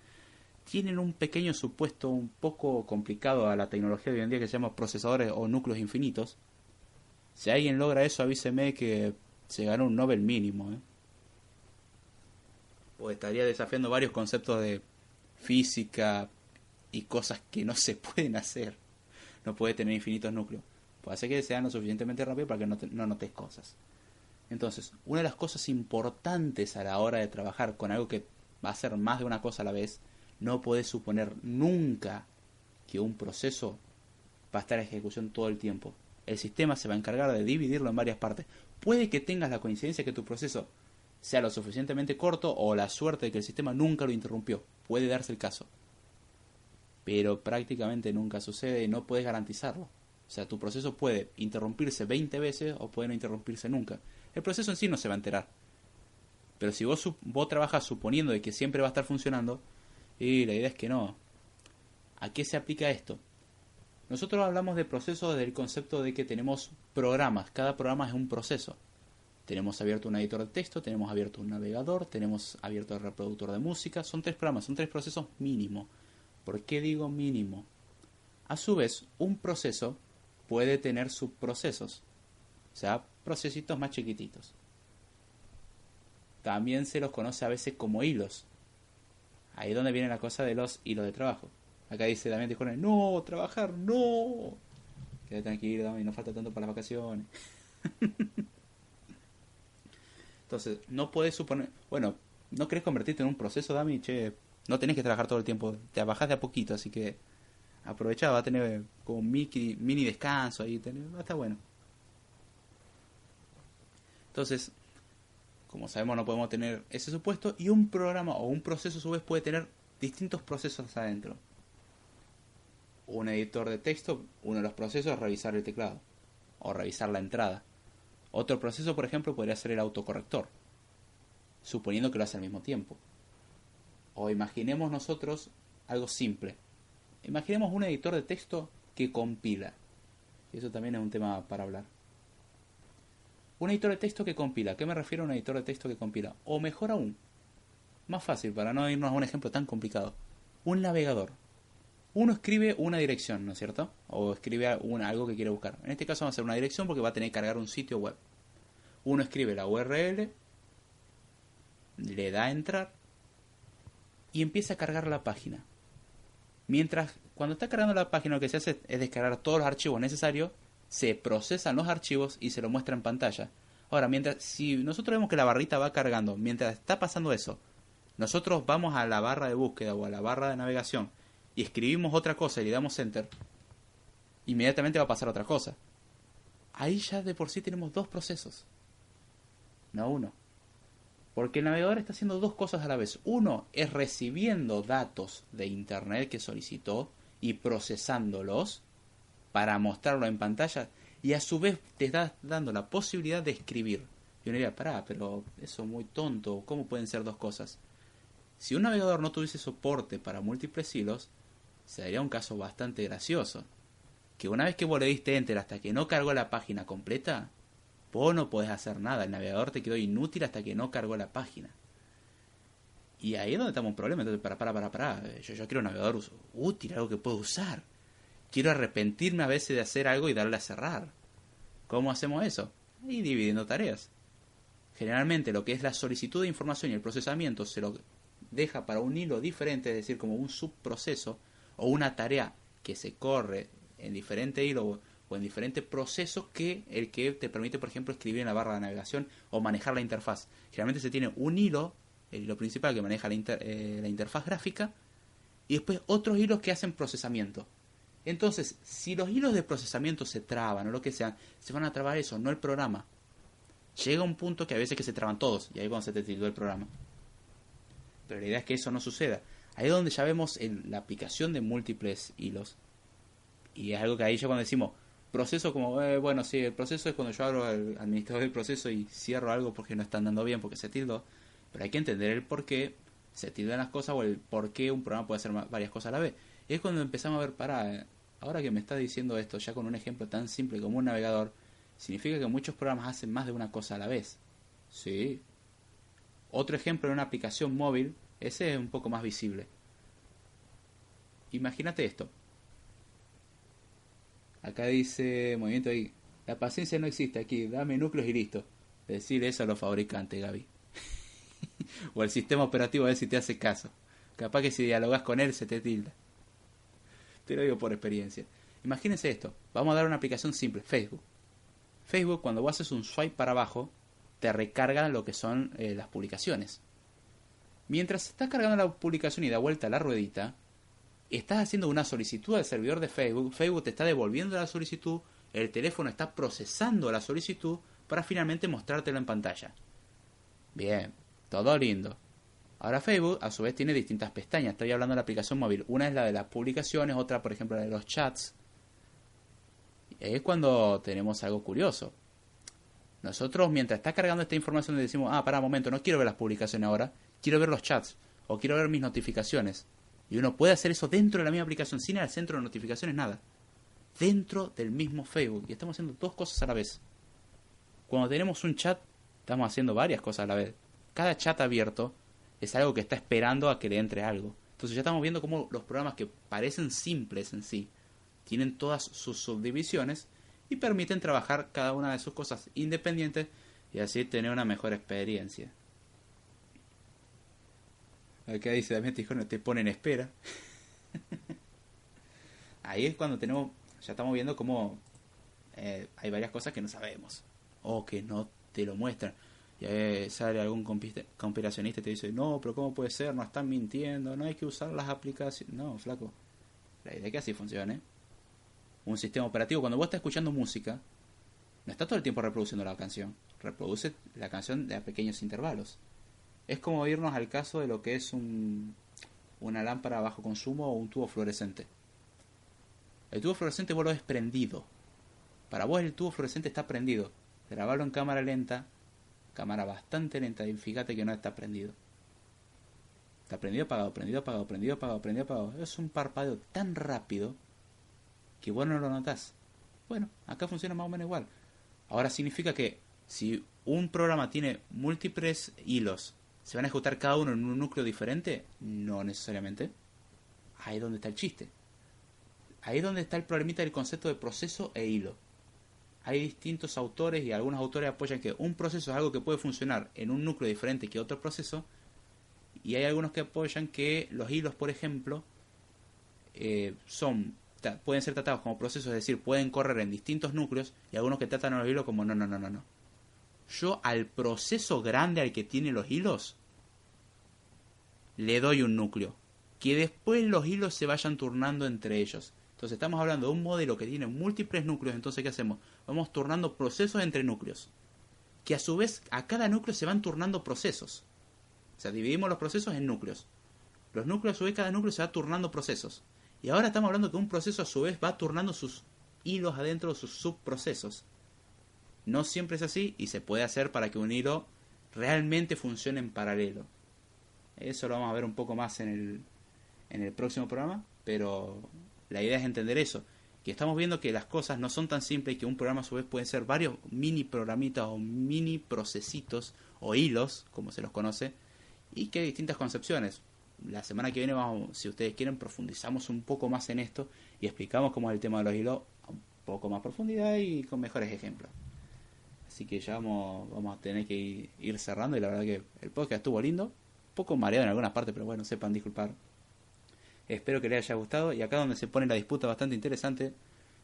[0.65, 4.47] tienen un pequeño supuesto un poco complicado a la tecnología de hoy en día que
[4.47, 6.39] se llama procesadores o núcleos infinitos.
[7.35, 9.13] Si alguien logra eso, avíseme que
[9.49, 10.73] se ganó un Nobel mínimo.
[10.73, 10.79] ¿eh?
[13.11, 14.81] Estaría desafiando varios conceptos de
[15.41, 16.31] física
[16.93, 18.77] y cosas que no se pueden hacer.
[19.45, 20.63] No puede tener infinitos núcleos.
[21.03, 23.77] Puede hacer que sean lo suficientemente rápido para que no, te- no notes cosas.
[24.55, 28.25] Entonces, una de las cosas importantes a la hora de trabajar con algo que
[28.65, 29.99] va a ser más de una cosa a la vez,
[30.39, 32.25] no puedes suponer nunca
[32.87, 33.81] que un proceso
[34.55, 35.93] va a estar en ejecución todo el tiempo.
[36.25, 38.47] El sistema se va a encargar de dividirlo en varias partes.
[38.79, 40.69] Puede que tengas la coincidencia que tu proceso
[41.21, 44.63] sea lo suficientemente corto o la suerte de que el sistema nunca lo interrumpió.
[44.87, 45.67] Puede darse el caso.
[47.03, 49.89] Pero prácticamente nunca sucede y no puedes garantizarlo.
[50.29, 53.99] O sea, tu proceso puede interrumpirse 20 veces o puede no interrumpirse nunca.
[54.35, 55.49] El proceso en sí no se va a enterar.
[56.59, 59.61] Pero si vos, vos trabajas suponiendo de que siempre va a estar funcionando,
[60.19, 61.17] y la idea es que no.
[62.17, 63.19] ¿A qué se aplica esto?
[64.09, 67.51] Nosotros hablamos de procesos desde el concepto de que tenemos programas.
[67.51, 68.77] Cada programa es un proceso.
[69.47, 73.59] Tenemos abierto un editor de texto, tenemos abierto un navegador, tenemos abierto el reproductor de
[73.59, 74.05] música.
[74.05, 75.89] Son tres programas, son tres procesos mínimo.
[76.45, 77.67] ¿Por qué digo mínimo?
[78.49, 79.99] A su vez, un proceso
[80.49, 82.03] puede tener subprocesos.
[82.73, 84.55] O sea, procesitos más chiquititos.
[86.43, 88.45] También se los conoce a veces como hilos.
[89.57, 91.49] Ahí es donde viene la cosa de los hilos de trabajo.
[91.91, 94.55] Acá dice Damián Tijones, no, trabajar, no.
[95.29, 97.27] Quédate tranquilo, Damián, no falta tanto para las vacaciones.
[100.45, 102.15] Entonces, no puedes suponer, bueno,
[102.51, 104.35] no querés convertirte en un proceso, Dami, che,
[104.69, 107.17] no tenés que trabajar todo el tiempo, te bajás de a poquito, así que
[107.85, 111.57] aprovechá, va a tener como mini, mini descanso ahí, tener, va a bueno.
[114.35, 114.73] Entonces,
[115.69, 119.11] como sabemos, no podemos tener ese supuesto y un programa o un proceso a su
[119.11, 119.69] vez puede tener
[120.01, 121.37] distintos procesos adentro.
[123.07, 126.01] Un editor de texto, uno de los procesos es revisar el teclado
[126.59, 127.63] o revisar la entrada.
[128.33, 130.49] Otro proceso, por ejemplo, podría ser el autocorrector,
[131.63, 132.97] suponiendo que lo hace al mismo tiempo.
[134.17, 135.49] O imaginemos nosotros
[135.87, 136.57] algo simple.
[137.23, 139.75] Imaginemos un editor de texto que compila.
[140.53, 141.94] Eso también es un tema para hablar.
[143.65, 144.73] Un editor de texto que compila.
[144.73, 146.37] ¿A qué me refiero a un editor de texto que compila?
[146.45, 147.17] O mejor aún,
[148.09, 150.15] más fácil, para no irnos a un ejemplo tan complicado.
[150.67, 151.33] Un navegador.
[152.13, 153.91] Uno escribe una dirección, ¿no es cierto?
[154.09, 155.79] O escribe algo que quiere buscar.
[155.83, 157.67] En este caso va a ser una dirección porque va a tener que cargar un
[157.67, 158.17] sitio web.
[159.03, 160.29] Uno escribe la URL,
[161.97, 162.93] le da a entrar
[164.35, 165.65] y empieza a cargar la página.
[166.67, 170.03] Mientras, cuando está cargando la página, lo que se hace es descargar todos los archivos
[170.03, 170.51] necesarios,
[170.95, 173.51] se procesan los archivos y se lo muestra en pantalla.
[173.91, 177.59] Ahora, mientras, si nosotros vemos que la barrita va cargando, mientras está pasando eso,
[178.17, 181.11] nosotros vamos a la barra de búsqueda o a la barra de navegación
[181.57, 183.29] y escribimos otra cosa y le damos enter,
[184.47, 185.75] inmediatamente va a pasar otra cosa.
[186.75, 188.65] Ahí ya de por sí tenemos dos procesos,
[189.93, 190.33] no uno.
[191.35, 193.19] Porque el navegador está haciendo dos cosas a la vez.
[193.25, 198.85] Uno es recibiendo datos de Internet que solicitó y procesándolos
[199.55, 200.89] para mostrarlo en pantalla.
[201.23, 204.05] Y a su vez te está dando la posibilidad de escribir.
[204.45, 206.65] Y uno diría, pará, pero eso es muy tonto.
[206.67, 207.79] ¿Cómo pueden ser dos cosas?
[208.59, 211.29] Si un navegador no tuviese soporte para múltiples hilos,
[211.87, 213.63] sería un caso bastante gracioso.
[214.39, 217.49] Que una vez que vos le diste enter hasta que no cargó la página completa,
[218.13, 219.23] vos no podés hacer nada.
[219.23, 221.71] El navegador te quedó inútil hasta que no cargó la página.
[223.21, 224.23] Y ahí es donde estamos un problema.
[224.23, 225.39] Entonces, para, para, para, para.
[225.39, 226.21] Yo, yo quiero un navegador
[226.55, 227.85] útil, algo que puedo usar.
[228.55, 231.11] Quiero arrepentirme a veces de hacer algo y darle a cerrar.
[231.89, 232.71] ¿Cómo hacemos eso?
[233.05, 234.11] Y dividiendo tareas.
[234.95, 237.99] Generalmente lo que es la solicitud de información y el procesamiento se lo
[238.53, 241.37] deja para un hilo diferente, es decir, como un subproceso
[241.77, 247.11] o una tarea que se corre en diferente hilo o- en diferente proceso que el
[247.11, 250.47] que te permite, por ejemplo, escribir en la barra de navegación o manejar la interfaz.
[250.71, 251.93] Generalmente se tiene un hilo,
[252.31, 254.93] el hilo principal que maneja la, inter- eh, la interfaz gráfica,
[255.67, 257.67] y después otros hilos que hacen procesamiento.
[258.25, 261.93] Entonces, si los hilos de procesamiento se traban o lo que sea, se van a
[261.93, 263.05] trabar eso, no el programa.
[264.05, 266.23] Llega un punto que a veces que se traban todos, y ahí cuando se te
[266.23, 266.87] tildó el programa.
[268.29, 269.43] Pero la idea es que eso no suceda.
[269.77, 272.77] Ahí es donde ya vemos el- la aplicación de múltiples hilos.
[273.75, 274.93] Y es algo que ahí ya cuando decimos
[275.33, 278.89] proceso como, eh, bueno, sí, el proceso es cuando yo abro el administrador del proceso
[278.89, 281.25] y cierro algo porque no están dando bien, porque se tildó.
[281.73, 282.95] Pero hay que entender el por qué
[283.35, 286.13] se tildan las cosas o el por qué un programa puede hacer varias cosas a
[286.13, 286.35] la vez.
[286.69, 288.07] Es cuando empezamos a ver, para,
[288.41, 291.53] ahora que me está diciendo esto, ya con un ejemplo tan simple como un navegador,
[291.97, 294.39] significa que muchos programas hacen más de una cosa a la vez.
[294.91, 295.43] Sí.
[296.51, 299.67] Otro ejemplo en una aplicación móvil, ese es un poco más visible.
[301.53, 302.29] Imagínate esto.
[304.63, 306.13] Acá dice movimiento ahí.
[306.47, 308.65] La paciencia no existe aquí, dame núcleos y listo.
[309.07, 310.67] Decir eso a los fabricantes, Gaby.
[312.15, 313.91] o el sistema operativo a ver si te hace caso.
[314.37, 316.13] Capaz que si dialogas con él se te tilda.
[317.45, 318.45] Te lo digo por experiencia.
[318.85, 319.55] Imagínense esto.
[319.73, 321.21] Vamos a dar una aplicación simple, Facebook.
[322.05, 323.91] Facebook, cuando vos haces un swipe para abajo,
[324.41, 326.81] te recarga lo que son eh, las publicaciones.
[327.89, 330.55] Mientras estás cargando la publicación y da vuelta a la ruedita,
[331.31, 335.21] estás haciendo una solicitud al servidor de Facebook, Facebook te está devolviendo la solicitud,
[335.53, 339.75] el teléfono está procesando la solicitud para finalmente mostrártelo en pantalla.
[340.75, 341.13] Bien,
[341.49, 342.17] todo lindo.
[342.85, 345.87] Ahora Facebook a su vez tiene distintas pestañas, estoy hablando de la aplicación móvil.
[345.89, 348.55] Una es la de las publicaciones, otra por ejemplo la de los chats.
[350.11, 352.13] Y es cuando tenemos algo curioso.
[353.23, 356.27] Nosotros mientras está cargando esta información le decimos, ah, para un momento, no quiero ver
[356.27, 357.11] las publicaciones ahora,
[357.41, 358.19] quiero ver los chats
[358.49, 359.87] o quiero ver mis notificaciones.
[360.29, 362.65] Y uno puede hacer eso dentro de la misma aplicación, sin ir al centro de
[362.65, 363.41] notificaciones, nada.
[364.21, 365.65] Dentro del mismo Facebook.
[365.69, 367.01] Y estamos haciendo dos cosas a la vez.
[368.09, 369.01] Cuando tenemos un chat,
[369.41, 370.75] estamos haciendo varias cosas a la vez.
[371.15, 372.13] Cada chat abierto
[372.61, 374.55] es algo que está esperando a que le entre algo.
[374.73, 377.89] Entonces ya estamos viendo cómo los programas que parecen simples en sí,
[378.45, 380.27] tienen todas sus subdivisiones
[380.69, 383.47] y permiten trabajar cada una de sus cosas independientes
[383.93, 385.71] y así tener una mejor experiencia.
[388.47, 390.31] Acá dice Damián Tijón, te pone en espera.
[392.83, 393.71] Ahí es cuando tenemos,
[394.03, 394.99] ya estamos viendo cómo
[395.77, 397.43] eh, hay varias cosas que no sabemos
[397.83, 399.33] o que no te lo muestran.
[400.31, 403.35] Sale algún conspiracionista y te dice, no, pero ¿cómo puede ser?
[403.35, 405.75] Nos están mintiendo, no hay que usar las aplicaciones.
[405.75, 406.33] No, flaco.
[407.05, 408.01] La idea es que así funcione.
[409.05, 411.01] Un sistema operativo, cuando vos estás escuchando música,
[411.85, 413.35] no está todo el tiempo reproduciendo la canción.
[413.61, 415.99] Reproduce la canción a pequeños intervalos.
[416.67, 418.95] Es como irnos al caso de lo que es un,
[419.61, 421.87] una lámpara a bajo consumo o un tubo fluorescente.
[423.31, 424.85] El tubo fluorescente vos lo ves prendido.
[425.69, 427.33] Para vos el tubo fluorescente está prendido.
[427.69, 428.87] Grabarlo en cámara lenta,
[429.55, 431.93] cámara bastante lenta, y fíjate que no está prendido.
[433.45, 435.83] Está prendido, apagado, prendido, apagado, prendido, apagado, prendido, apagado.
[435.83, 437.55] Es un parpadeo tan rápido
[438.61, 439.55] que vos no lo notás.
[440.09, 441.47] Bueno, acá funciona más o menos igual.
[442.09, 447.53] Ahora significa que si un programa tiene múltiples hilos, ¿se van a ejecutar cada uno
[447.53, 448.65] en un núcleo diferente?
[448.81, 449.91] No necesariamente.
[450.79, 451.69] Ahí es donde está el chiste.
[452.83, 455.37] Ahí es donde está el problemita del concepto de proceso e hilo.
[456.25, 460.11] Hay distintos autores y algunos autores apoyan que un proceso es algo que puede funcionar
[460.15, 461.85] en un núcleo diferente que otro proceso.
[462.83, 465.45] Y hay algunos que apoyan que los hilos, por ejemplo,
[466.55, 467.55] eh, son
[468.05, 471.47] pueden ser tratados como procesos, es decir, pueden correr en distintos núcleos y algunos que
[471.47, 472.83] tratan a los hilos como no, no, no, no, no.
[473.69, 476.57] Yo al proceso grande al que tiene los hilos
[478.37, 479.35] le doy un núcleo.
[479.79, 482.53] Que después los hilos se vayan turnando entre ellos.
[482.85, 485.17] Entonces estamos hablando de un modelo que tiene múltiples núcleos.
[485.17, 485.79] Entonces, ¿qué hacemos?
[486.07, 487.89] Vamos turnando procesos entre núcleos.
[488.63, 491.25] Que a su vez a cada núcleo se van turnando procesos.
[491.97, 493.47] O sea, dividimos los procesos en núcleos.
[494.13, 496.25] Los núcleos a su vez, cada núcleo se va turnando procesos.
[496.61, 499.05] Y ahora estamos hablando que un proceso a su vez va turnando sus
[499.45, 501.25] hilos adentro de sus subprocesos.
[502.27, 504.67] No siempre es así y se puede hacer para que un hilo
[505.15, 506.85] realmente funcione en paralelo.
[507.79, 509.41] Eso lo vamos a ver un poco más en el,
[510.11, 511.81] en el próximo programa, pero
[512.35, 513.23] la idea es entender eso,
[513.63, 516.05] que estamos viendo que las cosas no son tan simples y que un programa a
[516.05, 521.13] su vez pueden ser varios mini programitas o mini procesitos o hilos, como se los
[521.13, 521.55] conoce,
[522.13, 523.41] y que hay distintas concepciones.
[523.87, 527.29] La semana que viene, vamos, si ustedes quieren, profundizamos un poco más en esto
[527.61, 530.83] y explicamos cómo es el tema de los hilos a un poco más profundidad y
[530.83, 531.71] con mejores ejemplos.
[532.67, 536.11] Así que ya vamos, vamos a tener que ir, cerrando y la verdad que el
[536.11, 539.31] podcast estuvo lindo, un poco mareado en algunas partes, pero bueno, sepan disculpar.
[540.49, 543.55] Espero que les haya gustado y acá donde se pone la disputa bastante interesante,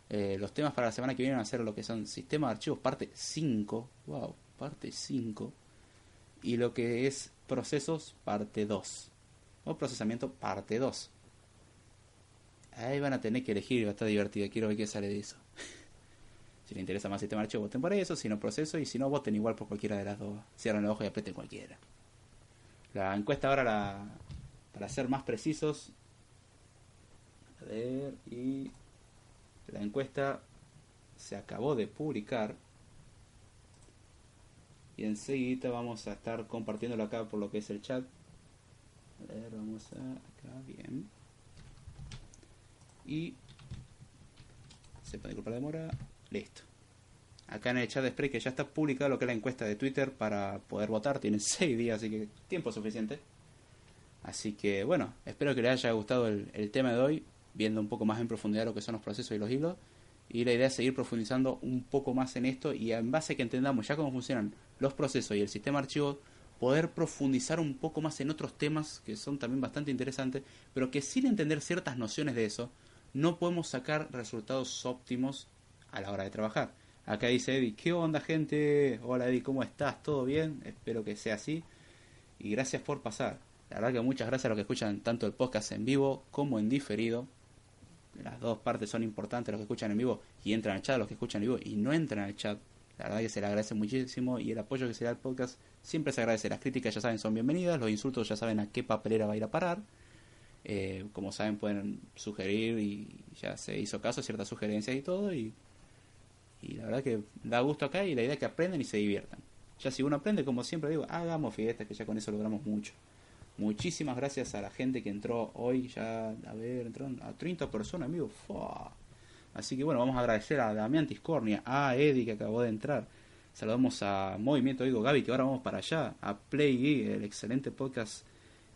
[0.08, 2.48] eh, los temas para la semana que viene van a ser lo que son sistema
[2.48, 5.52] de archivos parte 5, wow, parte 5,
[6.42, 9.10] y lo que es procesos parte 2,
[9.64, 11.10] o procesamiento parte 2.
[12.72, 15.18] Ahí van a tener que elegir, va a estar divertido, quiero ver qué sale de
[15.18, 15.36] eso.
[16.66, 18.96] Si les interesa más sistema de archivos, voten por eso, si no proceso, y si
[18.96, 20.38] no, voten igual por cualquiera de las dos.
[20.56, 21.76] Cierran los ojos y aprieten cualquiera.
[22.94, 24.08] La encuesta ahora, la,
[24.72, 25.92] para ser más precisos,
[27.60, 28.70] a ver, y
[29.68, 30.40] la encuesta
[31.16, 32.54] se acabó de publicar.
[34.96, 38.04] Y enseguida vamos a estar compartiéndolo acá por lo que es el chat.
[39.22, 41.08] A ver, vamos a acá, bien.
[43.06, 43.34] Y
[45.02, 45.90] se puede disculpar la demora.
[46.30, 46.62] Listo.
[47.48, 49.64] Acá en el chat de Spray que ya está publicado lo que es la encuesta
[49.64, 51.18] de Twitter para poder votar.
[51.18, 53.18] Tienen 6 días, así que tiempo suficiente.
[54.22, 57.24] Así que bueno, espero que les haya gustado el tema de hoy,
[57.54, 59.76] viendo un poco más en profundidad lo que son los procesos y los hilos.
[60.28, 63.36] Y la idea es seguir profundizando un poco más en esto y en base a
[63.36, 66.20] que entendamos ya cómo funcionan los procesos y el sistema archivo,
[66.60, 70.42] poder profundizar un poco más en otros temas que son también bastante interesantes,
[70.72, 72.70] pero que sin entender ciertas nociones de eso,
[73.12, 75.48] no podemos sacar resultados óptimos
[75.90, 76.74] a la hora de trabajar.
[77.06, 79.00] Acá dice Eddie, ¿qué onda gente?
[79.02, 80.02] Hola Eddie, ¿cómo estás?
[80.02, 80.62] ¿Todo bien?
[80.64, 81.64] Espero que sea así.
[82.38, 83.38] Y gracias por pasar.
[83.70, 86.58] La verdad que muchas gracias a los que escuchan tanto el podcast en vivo como
[86.58, 87.26] en diferido.
[88.22, 91.08] Las dos partes son importantes, los que escuchan en vivo y entran al chat, los
[91.08, 92.58] que escuchan en vivo y no entran al chat.
[92.98, 95.58] La verdad que se le agradece muchísimo y el apoyo que se da al podcast
[95.82, 96.48] siempre se agradece.
[96.48, 99.36] Las críticas ya saben son bienvenidas, los insultos ya saben a qué papelera va a
[99.36, 99.80] ir a parar.
[100.64, 103.08] Eh, como saben pueden sugerir y
[103.40, 105.54] ya se hizo caso ciertas sugerencias y todo y,
[106.60, 108.98] y la verdad que da gusto acá y la idea es que aprendan y se
[108.98, 109.40] diviertan.
[109.78, 112.92] Ya si uno aprende, como siempre digo, hagamos fiestas que ya con eso logramos mucho.
[113.60, 118.08] Muchísimas gracias a la gente que entró hoy, ya, a ver, entraron a 30 personas,
[118.08, 118.26] amigo.
[118.26, 118.90] Fua.
[119.52, 123.06] Así que bueno, vamos a agradecer a Damián Tiscornia, a Eddie que acabó de entrar.
[123.52, 128.24] Saludamos a Movimiento Digo Gaby, que ahora vamos para allá, a Play el excelente podcast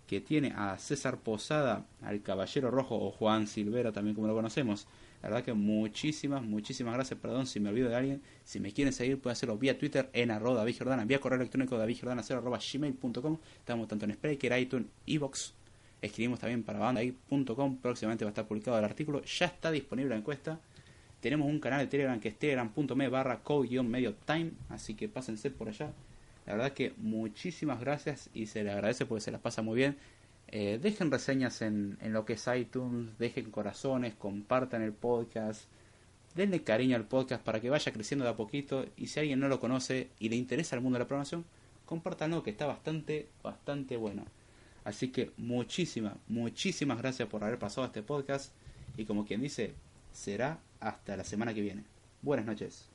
[0.07, 4.87] que tiene a César Posada, al Caballero Rojo o Juan Silvera, también como lo conocemos.
[5.25, 7.18] La verdad que muchísimas, muchísimas gracias.
[7.18, 8.20] Perdón si me olvido de alguien.
[8.45, 11.79] Si me quieren seguir, pueden hacerlo vía Twitter en arroba David Jordana, vía correo electrónico
[11.79, 13.39] davidjordana0 arroba gmail.com.
[13.59, 15.55] Estamos tanto en Spreaker, iTunes, Evox.
[16.03, 17.79] Escribimos también para bandai.com.
[17.79, 19.22] Próximamente va a estar publicado el artículo.
[19.25, 20.61] Ya está disponible la encuesta.
[21.22, 24.51] Tenemos un canal de Telegram que es telegram.me barra code-medio time.
[24.68, 25.91] Así que pásense por allá.
[26.45, 29.97] La verdad que muchísimas gracias y se le agradece porque se las pasa muy bien.
[30.57, 35.64] Eh, dejen reseñas en, en lo que es iTunes, dejen corazones, compartan el podcast,
[36.36, 39.48] denle cariño al podcast para que vaya creciendo de a poquito y si alguien no
[39.48, 41.44] lo conoce y le interesa el mundo de la programación,
[41.86, 44.24] compártanlo que está bastante, bastante bueno.
[44.84, 48.52] Así que muchísimas, muchísimas gracias por haber pasado este podcast
[48.96, 49.74] y como quien dice,
[50.12, 51.82] será hasta la semana que viene.
[52.22, 52.88] Buenas noches.